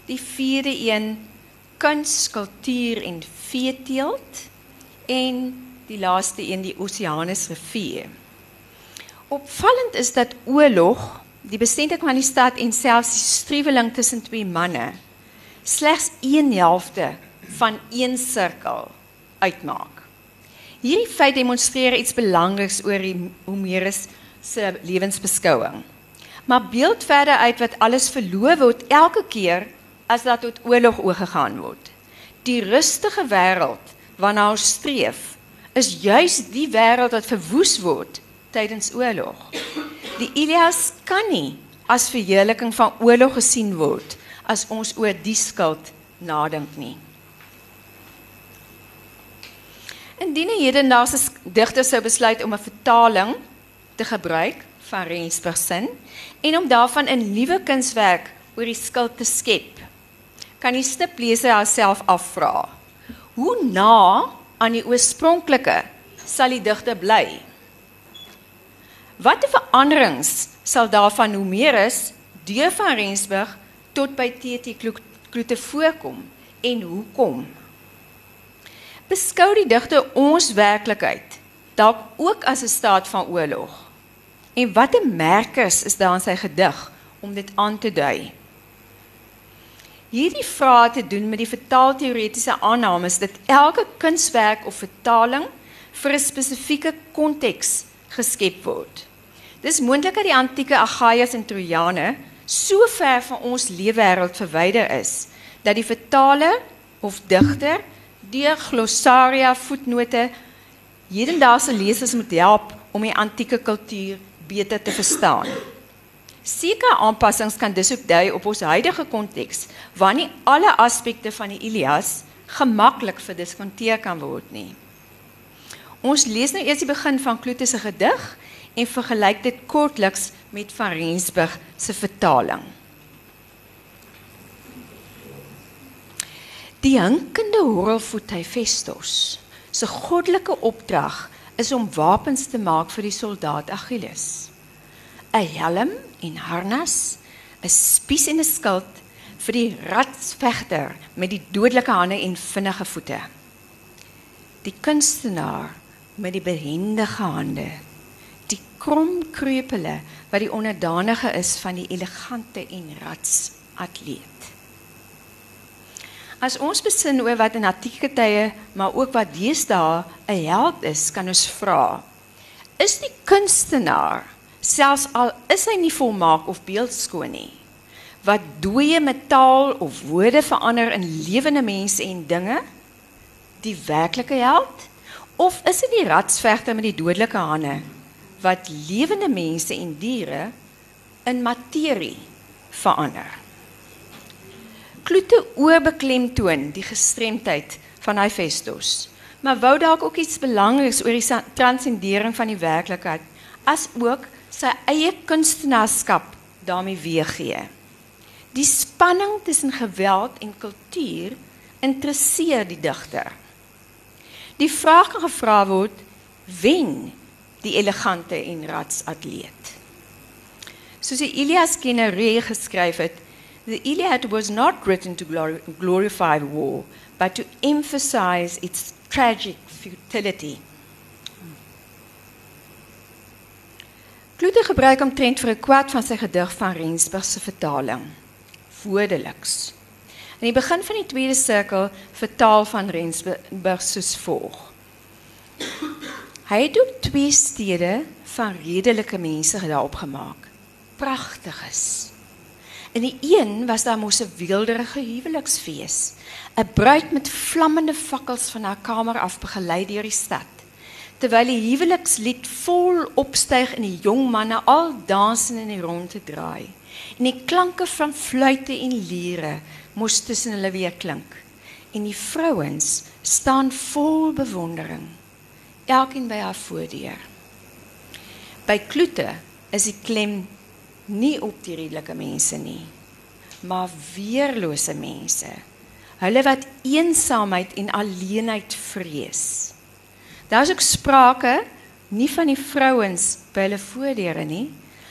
[0.05, 1.29] Die vierde een,
[1.77, 4.47] kuns, kultuur en veeteelt
[5.07, 8.07] en die laaste een die Oseanus rivier.
[9.29, 14.46] Opvallend is dat oorlog, die bestending van die stad en selfs die streweling tussen twee
[14.46, 14.92] manne
[15.62, 17.12] slegs 1 helfte
[17.59, 18.90] van een sirkel
[19.38, 20.02] uitmaak.
[20.83, 23.14] Hierdie feit demonstreer iets belangriks oor die
[23.46, 24.09] Homerus
[24.42, 25.83] se lewensbeskouing.
[26.50, 29.68] Maar beeld verder uit wat alles verloof word elke keer
[30.11, 31.92] as dat tot oorlog oorgegaan word.
[32.42, 35.37] Die rustige wêreld waarna ons streef,
[35.78, 38.18] is juis die wêreld wat verwoes word
[38.50, 39.38] tydens oorlog.
[40.22, 41.56] Die Ilias kan nie
[41.90, 44.14] as verheerliking van oorlog gesien word
[44.46, 45.90] as ons oor die skuld
[46.22, 46.94] nadink nie.
[50.22, 53.35] Indien 'n hedendaagse digter sou besluit om 'n vertaling
[53.96, 55.88] te gebruik van Rensburg sin
[56.40, 59.80] en om daarvan 'n nuwe kunswerk oor die skuld te skep,
[60.61, 62.68] kan die stipleser haarself afvra:
[63.35, 65.82] Hoe na aan die oorspronklike
[66.24, 67.51] sal die digter bly?
[69.22, 72.11] Watter veranderings sal daarvan Homerus
[72.44, 73.50] deur van Rensburg
[73.94, 74.72] tot by TT
[75.30, 76.16] Kloete voorkom
[76.61, 77.44] en hoekom?
[79.06, 81.37] Beskou die digter ons werklikheid
[81.78, 83.70] dalk ook as 'n staat van oorlog?
[84.54, 88.32] En watter merkers is daar in sy gedig om dit aan te dui?
[90.11, 95.46] Hierdie vrae te doen met die vertaalteoretiese aannames dat elke kunswerk of vertaling
[95.92, 99.11] vir 'n spesifieke konteks geskep word.
[99.62, 105.29] Dis moontlik dat die antieke Agaias en Trojane so ver van ons leefwêreld verwyder is
[105.62, 106.59] dat die vertaler
[107.01, 107.79] of digter
[108.33, 110.31] deur glossaria voetnote
[111.12, 114.18] hedendaagse lesers moet help om die antieke kultuur
[114.51, 115.46] beter te verstaan.
[116.42, 121.55] Sekere aanpassings kan dus ook dui op ons huidige konteks waar nie alle aspekte van
[121.55, 122.25] die Ilias
[122.59, 124.72] gemaklik verdiskonteer kan word nie.
[126.03, 128.33] Ons lees nou eers die begin van Kloete se gedig
[128.74, 132.62] en vergelyk dit kortliks met van Rensburg se vertaling.
[136.82, 139.38] Die hinkende horrelvoet Hephaestus
[139.70, 141.28] se goddelike opdrag
[141.61, 144.50] is om wapens te maak vir die soldaat Achilles.
[145.32, 147.18] 'n Helm en harnas,
[147.62, 149.02] 'n spies en 'n skild
[149.38, 153.20] vir die ratsvegter met die dodelike hande en vinnige voete.
[154.62, 155.74] Die kunstenaar
[156.14, 157.70] met die behendige hande,
[158.83, 164.49] die kromkrepele wat die onderdanige is van die elegante en ratsatleet.
[166.42, 171.11] As ons besin oor wat in antieke tye, maar ook wat deesdae 'n held is,
[171.12, 172.03] kan ons vra:
[172.79, 174.27] Is die kunstenaar,
[174.61, 177.53] selfs al is hy nie volmaak of beeldskoon nie,
[178.25, 182.62] wat dooie metaal of woorde verander in lewende mense en dinge,
[183.61, 184.90] die werklike held?
[185.37, 187.81] Of is dit die ratsvegter met die dodelike hande
[188.42, 190.50] wat lewende mense en diere
[191.28, 192.18] in materie
[192.70, 193.38] verander?
[195.02, 199.09] Kloete oorbeklemtoon die gestremdheid van Hephaestus,
[199.42, 203.24] maar wou dalk ook iets belangriks oor die transcendering van die werklikheid
[203.66, 206.35] as ook sy eie kunstenaarskap
[206.66, 207.64] daarmee weergee.
[208.52, 211.35] Die spanning tussen geweld en kultuur
[211.83, 213.33] interesseer die digter.
[214.61, 215.94] Die vraag kan gevra word:
[216.61, 217.12] wen
[217.62, 219.75] die elegante en ratsatleet?
[221.01, 223.18] Soos die Ilias Kenneree geskryf het,
[223.64, 225.25] The Iliad was not written to
[225.79, 226.85] glorify war,
[227.18, 230.59] but to emphasize its tragic futility.
[234.37, 238.03] Kloete gebruik omtrent vir 'n kwart van sy gedig van Rensburg se vertaling.
[238.83, 239.72] Woordeliks.
[240.40, 244.72] In die begin van die tweede sirkel vertaal van Rensburg soos volg.
[246.52, 248.02] Hy het ook twee stede
[248.34, 250.48] van redelike mense daarop gemaak.
[251.00, 252.10] Pragtiges.
[252.92, 256.12] In die een was daar mos 'n weelderige huweliksfees.
[256.54, 260.52] 'n Bruid met vlammende fakkels van haar kamer af begelei deur die stad.
[261.18, 266.68] Terwyl die huwelikslied vol opstyg en die jong manne al dansend in die ronde draai.
[267.18, 269.60] En die klanke van fluitte en liere
[269.92, 271.32] mos tussen hulle weer klink.
[271.92, 275.21] En die vrouens staan vol bewondering.
[275.90, 277.18] Elkeen by haar voordeur.
[278.66, 279.33] By Kloete
[279.75, 280.42] is die klem
[281.11, 282.85] nie op die redelike mense nie,
[283.66, 285.51] maar weerlose mense.
[286.23, 289.73] Hulle wat eensaamheid en alleenheid vrees.
[290.53, 291.64] Daar's ook sprake
[292.14, 294.68] nie van die vrouens by hulle voordeure nie,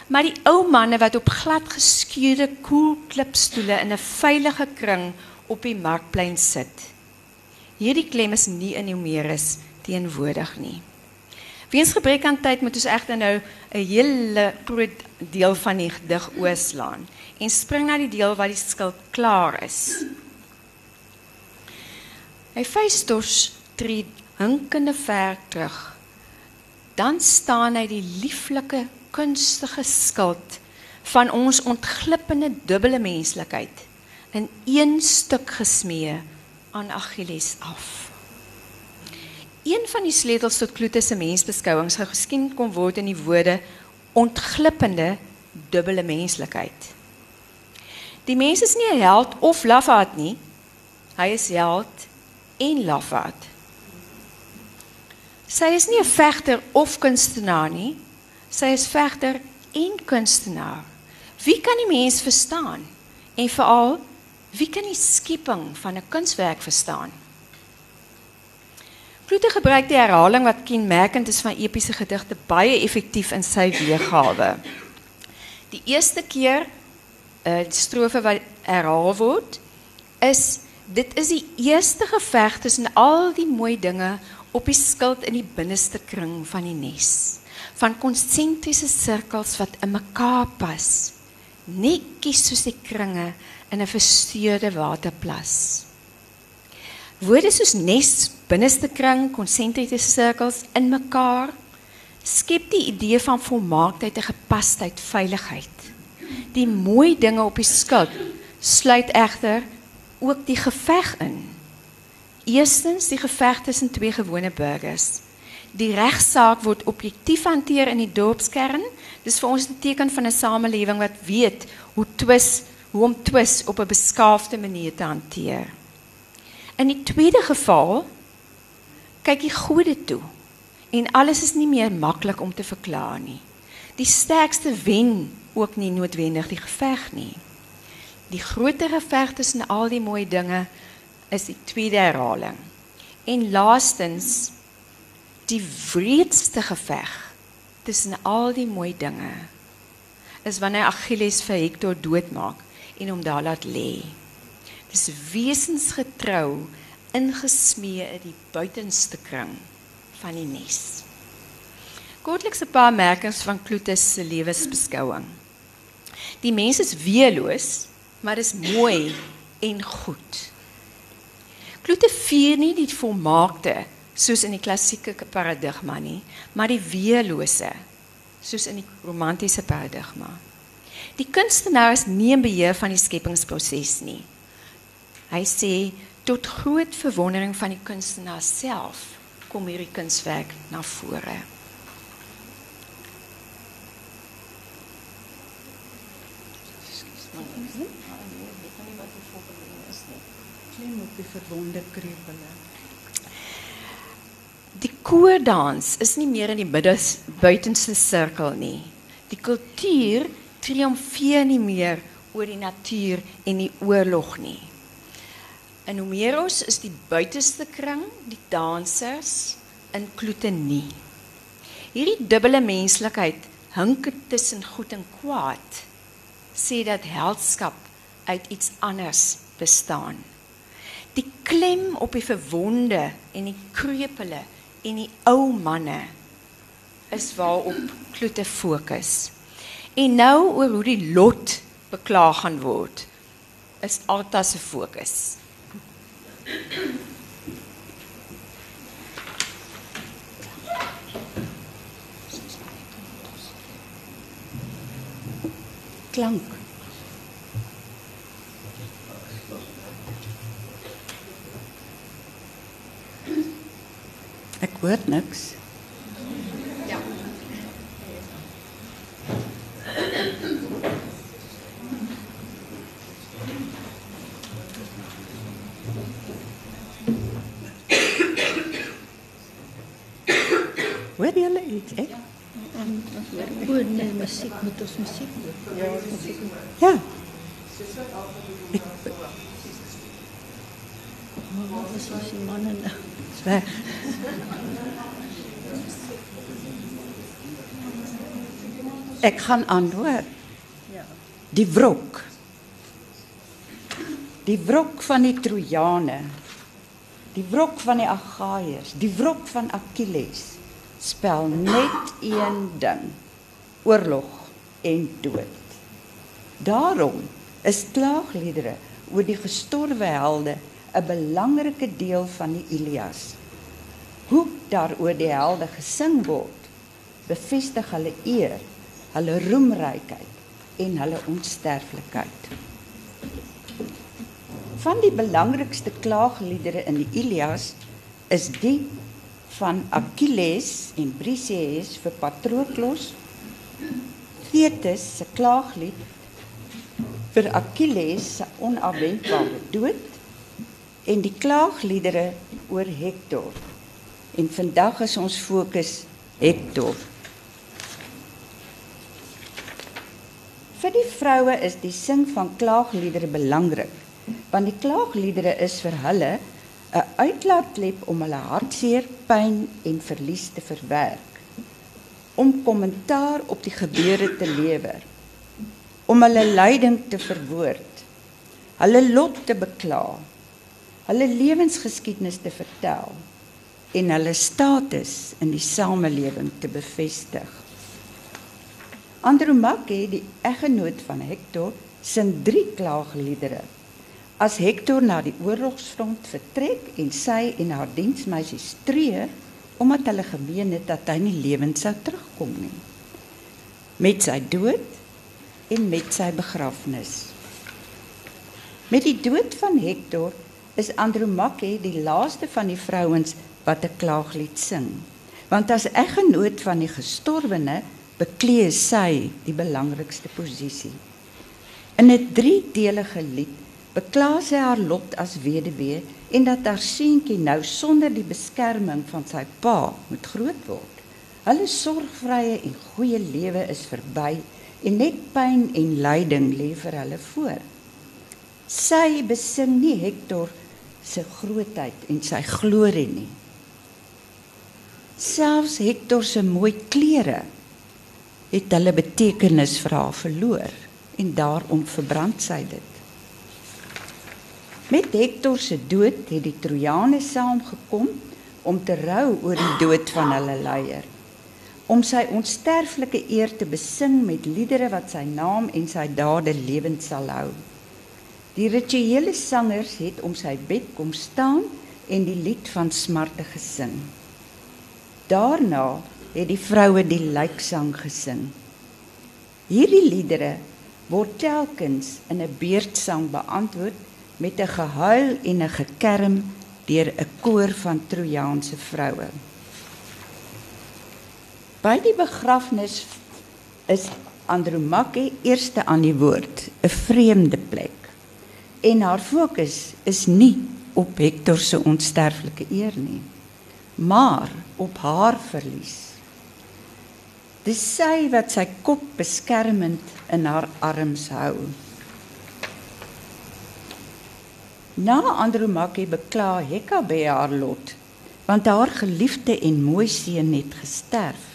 [0.08, 5.12] maar die ou manne wat op glad geskuurde koelklipstoele in 'n veilige kring
[5.48, 6.88] op die markplein sit.
[7.78, 10.82] Hierdie klem is nie in Homerus teenwoordig nie.
[11.72, 16.30] Weens gebrek aan tyd moet ons egter nou 'n hele groot deel van die gedig
[16.38, 17.08] oorslaan
[17.40, 20.04] en spring na die deel waar die skuld klaar is.
[22.54, 24.06] Hy Festus tree
[24.38, 25.96] hinkende ver terug.
[26.96, 30.60] Dan staan hy die lieflike kunstige skuld
[31.04, 33.88] van ons ontglippende dubbele menslikheid
[34.32, 36.20] in een stuk gesmee
[36.72, 38.11] aan Achilles af.
[39.64, 43.60] Een van die sleutels tot Kloete se mensbeskouing sou geskien kon word in die woorde
[44.18, 45.18] ontglippende
[45.70, 46.88] dubbele menslikheid.
[48.26, 50.38] Die mens is nie 'n held of lafaard nie.
[51.16, 52.08] Hy is held
[52.58, 53.46] en lafaard.
[55.48, 57.98] Sy is nie 'n vegter of kunstenaar nie.
[58.50, 60.84] Sy is vegter en kunstenaar.
[61.44, 62.88] Wie kan die mens verstaan?
[63.36, 64.00] En veral,
[64.50, 67.21] wie kan die skepping van 'n kunswerk verstaan?
[69.32, 74.58] Kloete gebruik die herhaling wat kenmerkend is van epiese gedigte baie effektief in sy weergawe.
[75.72, 76.66] Die eerste keer
[77.48, 79.56] uh, strofe wat herhaal word
[80.28, 80.42] is
[80.84, 84.18] dit is die eerste geveg tussen al die mooi dinge
[84.52, 87.40] op die skild in die binneste kring van die nes
[87.80, 90.90] van konsentriese sirkels wat in mekaar pas
[91.72, 93.32] netjies soos die kringe
[93.72, 95.88] in 'n versteurde waterplas
[97.22, 101.54] woorde soos nes binneste kring konsentriese sirkels in mekaar
[102.24, 105.92] skep die idee van volmaaktheid en gepasheid veiligheid
[106.54, 108.12] die mooi dinge op die skild
[108.62, 109.64] sluit egter
[110.22, 111.38] ook die geveg in.
[112.46, 115.22] Eerstens die geveg tussen twee gewone burgers.
[115.72, 118.84] Die regsaak word objektief hanteer in die dorpskern.
[119.24, 123.64] Dis vir ons 'n teken van 'n samelewing wat weet hoe twis, hoe om twis
[123.66, 125.81] op 'n beskaafde manier te hanteer.
[126.82, 128.08] In die tweede geval
[129.22, 130.22] kyk die gode toe
[130.90, 133.38] en alles is nie meer maklik om te verklaar nie.
[134.00, 137.36] Die sterkste wen ook nie noodwendig die geveg nie.
[138.34, 140.64] Die groter geveg tussen al die mooi dinge
[141.30, 142.58] is die tweede herhaling.
[143.30, 144.50] En laastens
[145.54, 147.14] die wreedste geveg
[147.86, 149.36] tussen al die mooi dinge
[150.50, 152.66] is wanneer Achilles vir Hector doodmaak
[152.98, 154.02] en hom daar laat lê.
[154.92, 156.68] Dis wesensgetrou
[157.16, 159.56] ingesmee in die buitenste kring
[160.22, 161.04] van die nes.
[162.22, 165.26] Kortliks 'n paar merkings van Kloetus se lewensbeskouing.
[166.42, 169.16] Die mens is weerloos maar is mooi
[169.60, 170.52] en goed.
[171.82, 176.20] Klote vier nie die volmaakte soos in die klassieke paradigma nie,
[176.54, 177.72] maar die weerlose
[178.42, 180.30] soos in die romantiese paradigma.
[181.18, 184.22] Die kunstenaar is nie in beheer van die skepingsproses nie.
[185.32, 185.74] Hy sê
[186.28, 189.08] tot groot verwondering van die kunstenaar self
[189.52, 191.40] kom hierdie kunswerk na vore.
[200.82, 202.52] klem op die verwonde krepele.
[204.82, 208.80] Die koordans is nie meer in die middes buitenste sirkel nie.
[209.30, 210.26] Die kultuur
[210.64, 212.02] triomfeer nie meer
[212.34, 214.71] oor die natuur en die oorlog nie.
[215.90, 219.58] In Homeros is die buitenste kring die dansers
[219.98, 220.88] in kloete nie.
[221.94, 225.86] Hierdie dubbele menslikheid hink tussen goed en kwaad
[226.56, 227.78] sê dat heldskap
[228.30, 229.24] uit iets anders
[229.58, 230.20] bestaan
[231.18, 234.44] die klem op die verwonde en die krepele
[234.88, 236.00] en die ou manne
[237.12, 239.32] is waarop Kloete fokus.
[240.00, 241.58] En nou oor hoe die lot
[241.92, 243.06] beklaag gaan word
[243.84, 245.41] is Alta se fokus.
[256.12, 256.42] Klank.
[264.62, 265.54] Ek hoor niks.
[266.88, 266.98] Ja.
[281.16, 281.94] Hoor julle iets?
[281.96, 282.10] Ek?
[283.32, 285.30] Oor nee, musiek met ons musiek.
[286.80, 286.94] Ja.
[288.72, 288.84] Ek
[291.72, 293.72] Wat is die manne is weg.
[299.22, 300.28] Ek gaan antwoord.
[300.92, 301.06] Ja.
[301.56, 302.24] Die wrok.
[304.44, 306.22] Die wrok van die Trojane.
[307.36, 310.61] Die wrok van die Agaiërs, die wrok van Achilles
[311.02, 313.10] spel net een ding:
[313.84, 314.30] oorlog
[314.82, 315.60] en dood.
[316.58, 317.24] Daarom
[317.62, 318.76] is klaagliedere
[319.12, 320.56] oor die gestorwe helde
[320.94, 323.34] 'n belangrike deel van die Ilias.
[324.28, 326.70] Hoe daaroor die helde gesing word,
[327.28, 328.60] bevestig hulle eer,
[329.14, 330.34] hulle roemrykheid
[330.78, 332.42] en hulle onsterflikheid.
[334.78, 337.74] Van die belangrikste klaagliedere in die Ilias
[338.28, 338.88] is die
[339.58, 343.12] van Achilles en Briseis vir Patroklos,
[344.52, 346.00] Thetis se klaaglied
[347.32, 350.02] vir Achilles se onafwendbare dood
[351.12, 352.32] en die klaagliedere
[352.70, 353.56] oor Hector.
[354.40, 355.94] En vandag is ons fokus
[356.42, 356.96] Hector.
[360.82, 363.92] Vir die vroue is die sing van klaagliedere belangrik,
[364.52, 366.32] want die klaagliedere is vir hulle
[366.92, 371.40] 'n uitlaatklep om hulle hartseer, pyn en verlies te verwerk,
[372.36, 375.00] om kommentaar op die gebeure te lewer,
[376.06, 378.04] om hulle lyding te verwoord,
[378.84, 380.04] hulle lot te bekla,
[381.08, 383.16] hulle lewensgeskiedenis te vertel
[383.96, 387.50] en hulle status in die samelewing te bevestig.
[389.22, 393.62] Andromache, die eggenoot van Hector, sing drie klaagliedere.
[394.42, 399.28] As Hector na die oorlogsfront vertrek en sy en haar diensmeisies tree
[399.82, 402.74] omdat hulle gemeen het dat hy nie lewend sou terugkom nie.
[404.02, 404.98] Met sy dood
[405.76, 407.14] en met sy begrafnis.
[408.90, 410.34] Met die dood van Hector
[410.82, 413.38] is Andromache die laaste van die vrouens
[413.68, 414.90] wat 'n klaaglied sing.
[415.54, 417.84] Want as eggenoot van die gestorwene
[418.18, 420.98] beklee sy die belangrikste posisie.
[421.98, 423.62] In 'n driedelige lied
[423.96, 426.00] bekla sy haar lot as weduwee
[426.32, 431.02] en dat haar seentjie nou sonder die beskerming van sy pa moet groot word.
[431.44, 434.38] Hulle sorgvrye en goeie lewe is verby
[434.88, 437.62] en net pyn en lyding lê vir hulle voor.
[438.72, 440.52] Sy besing nie Hector
[441.04, 443.28] se grootheid en sy glorie nie.
[445.22, 447.42] Selfs Hector se mooi klere
[448.52, 450.80] het hulle betekenis vir haar verloor
[451.22, 453.01] en daarom verbrand sy dit.
[454.92, 458.10] Met Hector se dood het die Trojane saamgekom
[458.68, 461.06] om te rou oor die dood van hulle leier.
[461.88, 467.08] Om sy onsterflike eer te besing met liedere wat sy naam en sy dade lewend
[467.08, 467.48] sal hou.
[468.58, 471.64] Die rituele sangers het om sy bed kom staan
[472.12, 473.96] en die lied van smarte gesing.
[475.32, 476.02] Daarna
[476.36, 478.50] het die vroue die lijksang gesing.
[479.72, 480.58] Hierdie liedere
[481.08, 484.11] word telkens in 'n beurtsang beantwoord
[484.42, 486.36] met 'n gehuil en 'n gekerm
[486.86, 489.30] deur 'n koor van Trojaanse vroue.
[491.82, 493.06] By die begrafnis
[493.86, 494.10] is
[494.46, 497.98] Andromache eerste aan die woord, 'n vreemde plek.
[498.82, 500.58] En haar fokus is nie
[500.94, 503.22] op Hector se onsterflike eer nie,
[503.96, 505.98] maar op haar verlies.
[507.64, 510.02] Dis sy wat sy kop beskermend
[510.34, 511.56] in haar arms hou.
[515.02, 517.96] Na Andromache bekla Hekabe haar lot,
[518.46, 521.48] want haar geliefde en mooi seun het gesterf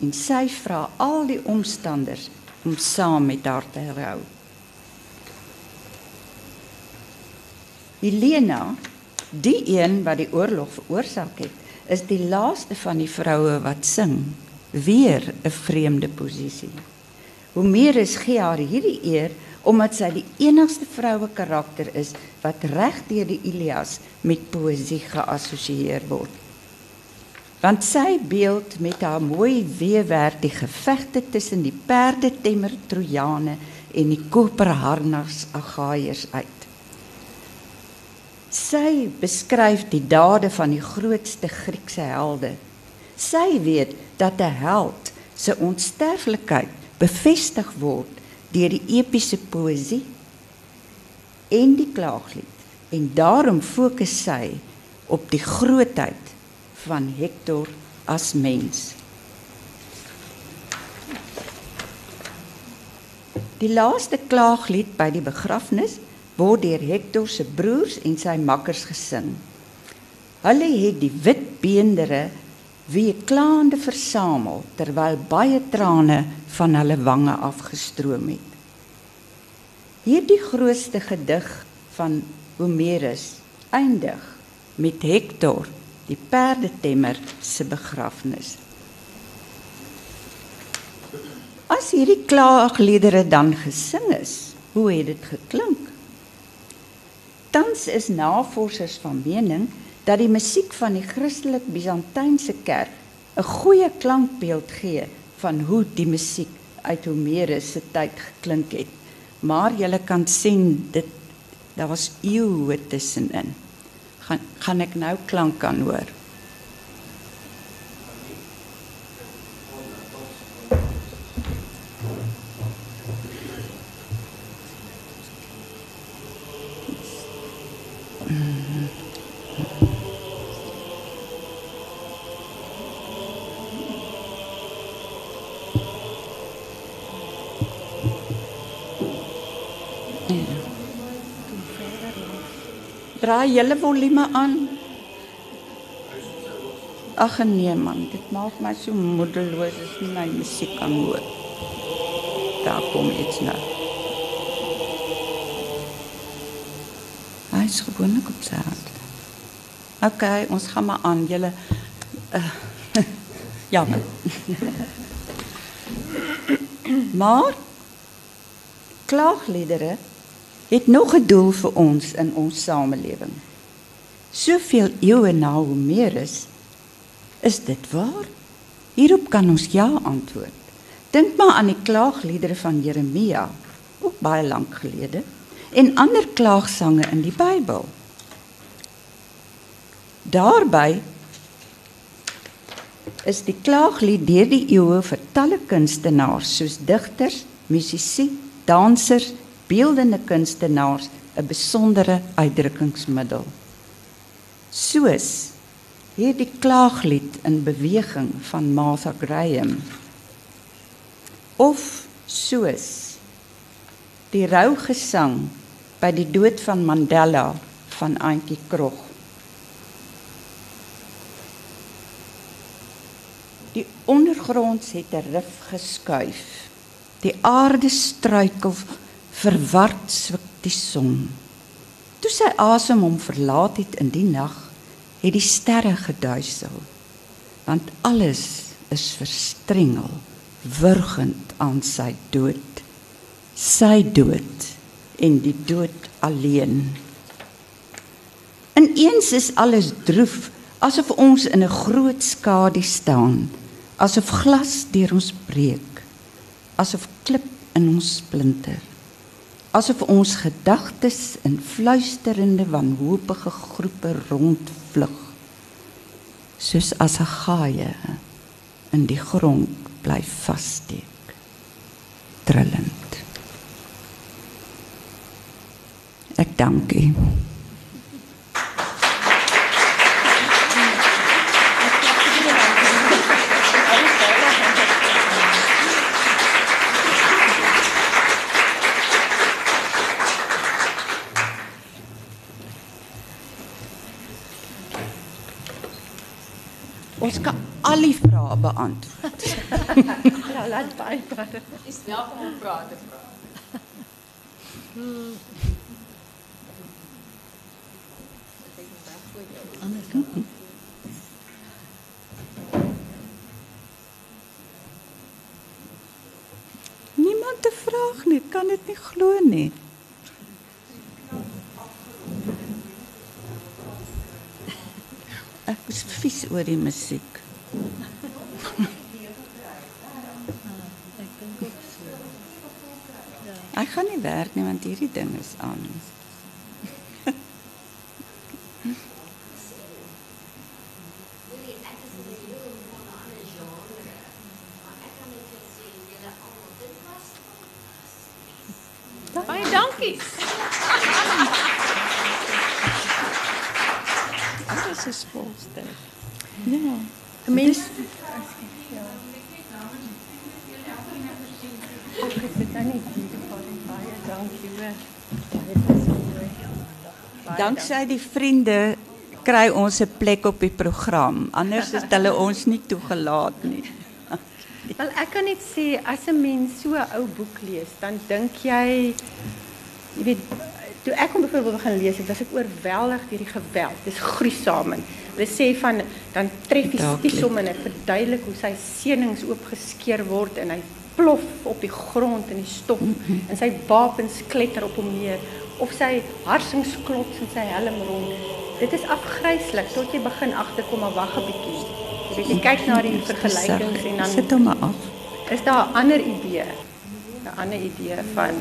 [0.00, 2.30] en sy vra al die omstanders
[2.64, 4.16] om saam met haar te rou.
[8.00, 8.62] Helena,
[9.30, 14.22] die een wat die oorlog veroorsaak het, is die laaste van die vroue wat sing
[14.70, 16.72] weer 'n vreemde posisie.
[17.52, 19.30] Homerus gee haar hierdie eer
[19.66, 22.12] omdat sy die enigste vroue karakter is
[22.42, 26.42] wat reg deur die Ilias met poësie geassosieer word.
[27.62, 33.56] Want sy beeld met haar mooi weewerk die gevegte tussen die perdetemmer Trojane
[33.96, 36.68] en die koperharnas Agaiërs uit.
[38.54, 42.54] Sy beskryf die dade van die grootste Griekse helde
[43.16, 48.15] Sy weet dat 'n held se onsterflikheid bevestig word
[48.54, 50.02] deur die epiese poësie
[51.54, 54.56] en die klaaglied en daarom fokus sy
[55.12, 56.32] op die grootheid
[56.86, 57.68] van Hector
[58.06, 58.92] as mens.
[63.56, 65.96] Die laaste klaaglied by die begrafnis
[66.36, 69.32] word deur Hector se broers en sy makkers gesing.
[70.44, 72.26] Hulle het die wit beendere
[72.86, 76.20] wie klaande versamel terwyl baie trane
[76.56, 78.52] van hulle wange afgestroom het.
[80.06, 81.48] Hierdie grootste gedig
[81.96, 82.20] van
[82.60, 83.40] Homerus
[83.74, 84.22] eindig
[84.78, 85.66] met Hector,
[86.06, 88.54] die perdetemmer se begrafnis.
[91.66, 95.90] As hierdie klaagliedere dan gesing is, hoe het dit geklink?
[97.50, 99.66] Tans is navorsers van mening
[100.06, 102.92] dat die musiek van die Christelik Byzantynse kerk
[103.36, 105.04] 'n goeie klankbeeld gee
[105.36, 106.48] van hoe die musiek
[106.82, 108.92] uit Homerus se tyd geklink het.
[109.40, 111.06] Maar jy kan sien dit
[111.74, 113.54] daar was eeue tussenin.
[114.20, 116.15] Gaan gaan ek nou klank kan hoor.
[143.26, 144.52] Draai julle volume aan.
[147.18, 151.24] Ag nee man, dit maak my so moedeloos as nie my musiek kan hoor.
[152.62, 153.56] Daar kom iets nou.
[157.50, 158.94] Hy is gewoonlik op sy hand.
[160.06, 160.24] OK,
[160.54, 161.26] ons gaan maar aan.
[161.26, 161.50] Julle
[162.30, 162.50] uh,
[163.74, 164.06] jammer.
[167.22, 167.58] maar
[169.10, 169.96] klaagliedere
[170.68, 173.32] het nog 'n doel vir ons in ons samelewing.
[174.30, 176.46] Soveel eeue na Homerus
[177.40, 178.26] is dit waar?
[178.94, 180.52] Hierop kan ons ja antwoord.
[181.10, 183.50] Dink maar aan die klaagliedere van Jeremia,
[184.00, 185.22] ook baie lank gelede,
[185.72, 187.84] en ander klaagsange in die Bybel.
[190.22, 191.00] Daarby
[193.24, 198.30] is die klaaglied deur die eeue vir talle kunstenaars soos digters, musisië,
[198.64, 199.32] dansers,
[199.66, 203.44] beeldende kunstenaars 'n besondere uitdrukkingsmiddel.
[204.70, 205.50] Soos
[206.16, 209.76] hierdie klaaglied in beweging van Martha Graham
[211.56, 213.16] of soos
[214.32, 215.48] die rougesang
[216.00, 217.54] by die dood van Mandela
[217.96, 218.96] van Auntie Krog.
[223.72, 226.68] Die ondergronds het 'n rif geskuif.
[227.20, 228.74] Die aarde struikel
[229.36, 231.26] verward swik die son.
[232.22, 234.54] Toe sy asem hom verlaat het in die nag,
[235.20, 236.72] het die sterre geduisel.
[237.66, 240.08] Want alles is verstrengel,
[240.80, 242.82] wurgend aan sy dood.
[243.56, 244.70] Sy dood
[245.22, 246.80] en die dood alleen.
[248.76, 250.50] Ineens is alles droef,
[250.84, 253.48] asof ons in 'n groot skadu staan,
[253.96, 256.02] asof glas deur ons breek,
[256.76, 258.95] asof klip in ons splinter
[259.76, 265.16] asof ons gedagtes in fluisterende wanhoopige groepe rondvlug
[266.68, 267.92] soos as 'n gaaie
[268.96, 269.68] in die grond
[270.02, 271.34] bly vassteek
[272.48, 273.10] trillend
[276.36, 277.04] ek dank u
[297.18, 299.44] Ons kan al die vrae beantwoord.
[300.52, 301.56] Ja, laat baie praat.
[301.84, 303.24] Dis welkom om praat te vra.
[317.14, 319.72] Niemand te vraag nie, kan dit nie glo nie.
[326.26, 327.36] Vies oor die musiek.
[333.78, 335.84] Ek gaan nie werk nie want hierdie ding is aan.
[349.46, 350.18] Baie dankie.
[354.74, 355.86] Alles is volste.
[356.64, 356.78] Ja.
[357.44, 357.78] Mens
[362.16, 363.42] Ag, ek sit nou nie hier
[363.86, 364.96] baie dankie hoor.
[365.52, 366.48] Dit is so mooi.
[367.76, 368.96] Danksy die vriende
[369.44, 371.48] kry ons 'n plek op die program.
[371.52, 373.84] Anders het hulle ons nie toegelaat nie.
[374.98, 378.64] Wel ek kan net sê as 'n mens so 'n ou boek lees, dan dink
[378.64, 379.12] jy
[380.16, 380.40] jy weet
[381.04, 383.98] toe ek hom byvoorbeeld begin lees het, was ek oorweldig deur die geweld.
[384.04, 384.96] Dis gruisam.
[385.36, 386.00] Hulle sê van
[386.32, 390.80] dan tref die spies hom en dit verduidelik hoe sy seunings oopgeskeur word en hy
[391.16, 393.00] plof op die grond in die stof
[393.48, 395.40] en sy wapens kletter op hom neer
[395.78, 398.32] of sy harsings in sy helm rond.
[398.80, 401.80] Dit is afgryslik tot jy begin agterkom maar wag 'n bietjie.
[402.28, 404.94] Jy weet jy kyk na die vergelykings en dan sit hom maar af.
[405.50, 406.64] is daar 'n ander idee.
[407.44, 408.54] 'n Ander idee van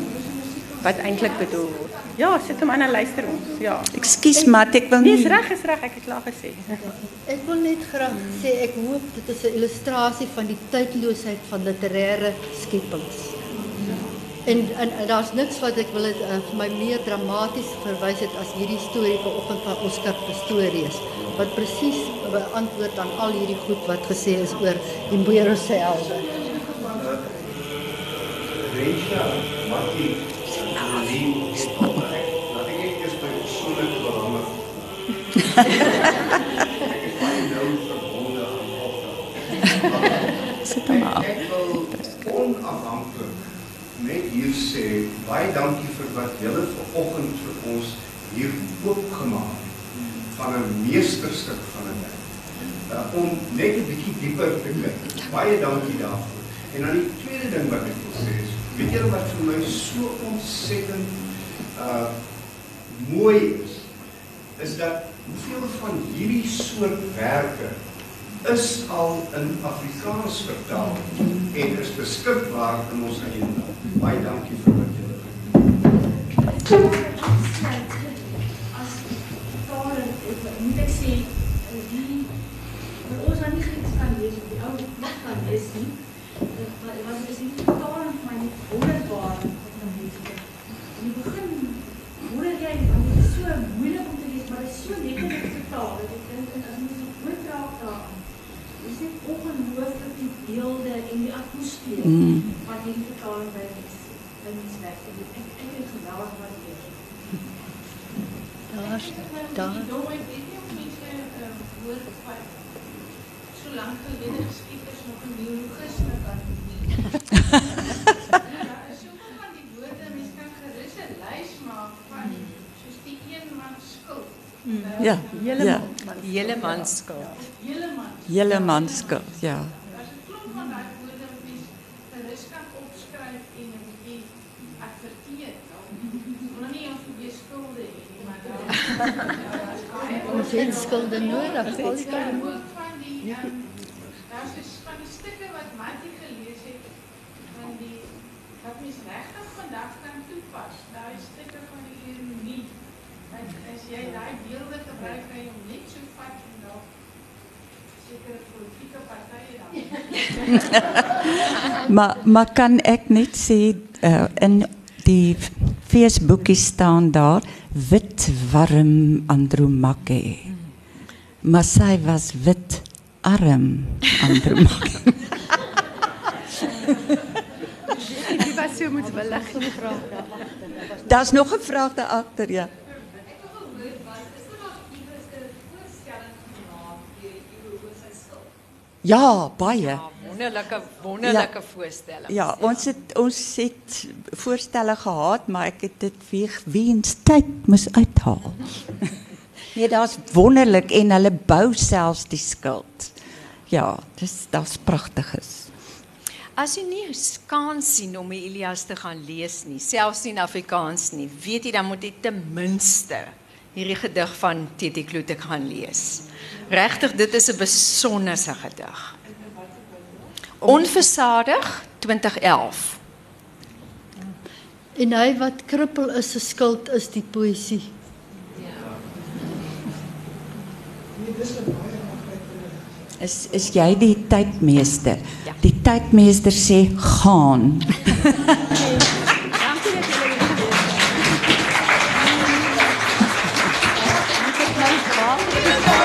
[0.84, 1.94] wat eintlik bedoel word.
[2.16, 3.60] Ja, sit hom aan en luister ons.
[3.60, 3.80] Ja.
[3.98, 6.52] Ekskuus Mat, ek wil Nee, nie is reg, is reg, ek het klaar gesê.
[7.34, 11.66] Ek wil net graag sê ek hoop dit is 'n illustrasie van die tydloosheid van
[11.66, 13.18] literêre skepings.
[14.46, 18.20] En en, en daar's niks wat ek wil het uh, vir my meer dramaties verwys
[18.22, 21.00] het as hierdie storie vanoggend van Oscar Pistorius
[21.38, 21.98] wat presies
[22.30, 24.78] beantwoord aan al hierdie goed wat gesê is oor
[25.10, 26.20] die Boere se helde.
[26.20, 27.18] Eh,
[28.76, 29.26] Reisha,
[29.72, 30.08] Mati,
[30.78, 31.50] Nadine,
[32.54, 34.44] dat ek net eers by persoonlike belange.
[36.86, 39.16] Ek is baie nou verbonde aan Oscar.
[40.76, 41.26] Sit hom af.
[42.30, 43.15] Onafhanklik
[44.06, 44.86] net hier sê
[45.28, 47.96] baie dankie vir wat julle vanoggend vir ons
[48.36, 48.54] hier
[48.86, 49.76] oopgemaak het
[50.38, 52.20] van 'n meesterstuk van 'n ding.
[52.92, 53.30] Uh, om
[53.60, 55.30] net 'n bietjie dieper te kyk.
[55.32, 56.44] Baie dankie daarvoor.
[56.76, 59.60] En dan die tweede ding wat ek wil sê is, weet julle wat vir my
[59.64, 61.08] so ontsettend
[61.80, 62.08] uh
[63.08, 63.72] mooi is,
[64.58, 67.70] is dat hoeveel van hierdie soortwerke
[68.54, 70.98] is al in Afrikaans vertaal
[71.54, 73.75] en is beskikbaar in ons eie taal.
[74.02, 75.36] Baie dankie vir wat julle doen.
[78.84, 78.94] as
[81.00, 81.14] sê
[83.56, 84.32] die Grieks kan die
[84.66, 85.16] ou wat
[85.76, 85.92] nie
[86.86, 90.30] wat wat is die vertaling van my wonderbaar wat nou lees ek
[91.00, 91.50] in die begin
[92.32, 93.46] wonder jy want dit is so
[93.78, 96.50] moeilik om te lees maar dit is so lekker om te vertaal dat ek dink
[96.60, 98.18] en as mens op goed raak daaraan
[98.90, 102.40] is dit ongelooflik die beelde en die atmosfeer Mm.
[102.68, 103.96] wat hierdie vertaling by mens
[104.44, 106.80] by mens werk en ek ek het dit geweldig waardeer
[108.76, 109.06] Daar's
[109.58, 109.76] daar.
[109.90, 111.10] Dom, ek weet nie of mense
[111.42, 111.50] uh,
[111.84, 112.42] hoor wat
[113.62, 116.58] so lank gelede geskied is nog 'n neologisme kan doen.
[118.68, 122.28] ja, soveel van die woorde, mens kan gerus 'n lys maak van
[122.82, 124.30] soos die een man skuld.
[125.08, 125.16] Ja.
[125.70, 125.78] Ja.
[126.36, 127.44] Hele man skuld.
[127.64, 128.60] Hele
[129.40, 129.60] ja.
[129.94, 131.66] Daar's 'n klomp van daai woorde wat mens
[132.12, 134.22] gerus kan opskryf en 'n bietjie
[134.88, 135.54] adverteer.
[136.60, 138.60] Nou, nie of jy skulde het nie, maar daar
[140.38, 141.66] Ons het skulde nodig.
[141.66, 143.56] Al die Ja, kan ook van die um,
[144.32, 146.84] daar's dus van die stukke wat Mattie gelees het
[147.58, 148.00] van die
[148.64, 150.76] wat mens regtig vandag kan toepas.
[150.98, 152.64] Daai stukke van die ironie.
[153.76, 155.65] As jy daai beelde gebruik kan jy
[161.96, 164.64] Maar maar kan ek net sê uh, in
[165.06, 165.36] die
[165.90, 167.44] feesboekie staan daar
[167.90, 170.38] wit warm Andromache.
[171.46, 172.82] Maar sy was wit
[173.22, 173.86] arm
[174.26, 175.02] Andromache.
[178.36, 179.92] Die was so moet belig gevra.
[181.08, 182.70] Daar's nog 'n vraag daar agter, ja.
[189.06, 189.82] Ja, baie.
[189.82, 192.32] Ja, wonderlike wonderlike voorstelling.
[192.34, 194.00] Ja, ons het ons het
[194.42, 198.54] voorstelle gehad, maar ek het dit weer weens tyd moes uithaal.
[199.78, 203.12] nee, daar's wonderlik en hulle bou selfs die skild.
[203.70, 205.54] Ja, dis daar's pragtiges.
[206.56, 207.06] As jy nie
[207.52, 211.68] kans sien om die Elias te gaan lees nie, selfs nie in Afrikaans nie, weet
[211.68, 213.26] jy dan moet jy ten minste
[213.76, 216.22] hierdie gedig van Titi Kloete gaan lees.
[216.70, 219.16] Regtig, dit is 'n besonderse gedig.
[220.60, 223.00] Onversadig 2011.
[224.96, 227.82] En hy wat krippel is se skuld is die poësie.
[233.20, 235.18] Is is jy die tydmeester?
[235.46, 235.54] Ja.
[235.62, 237.82] Die tydmeester sê gaan.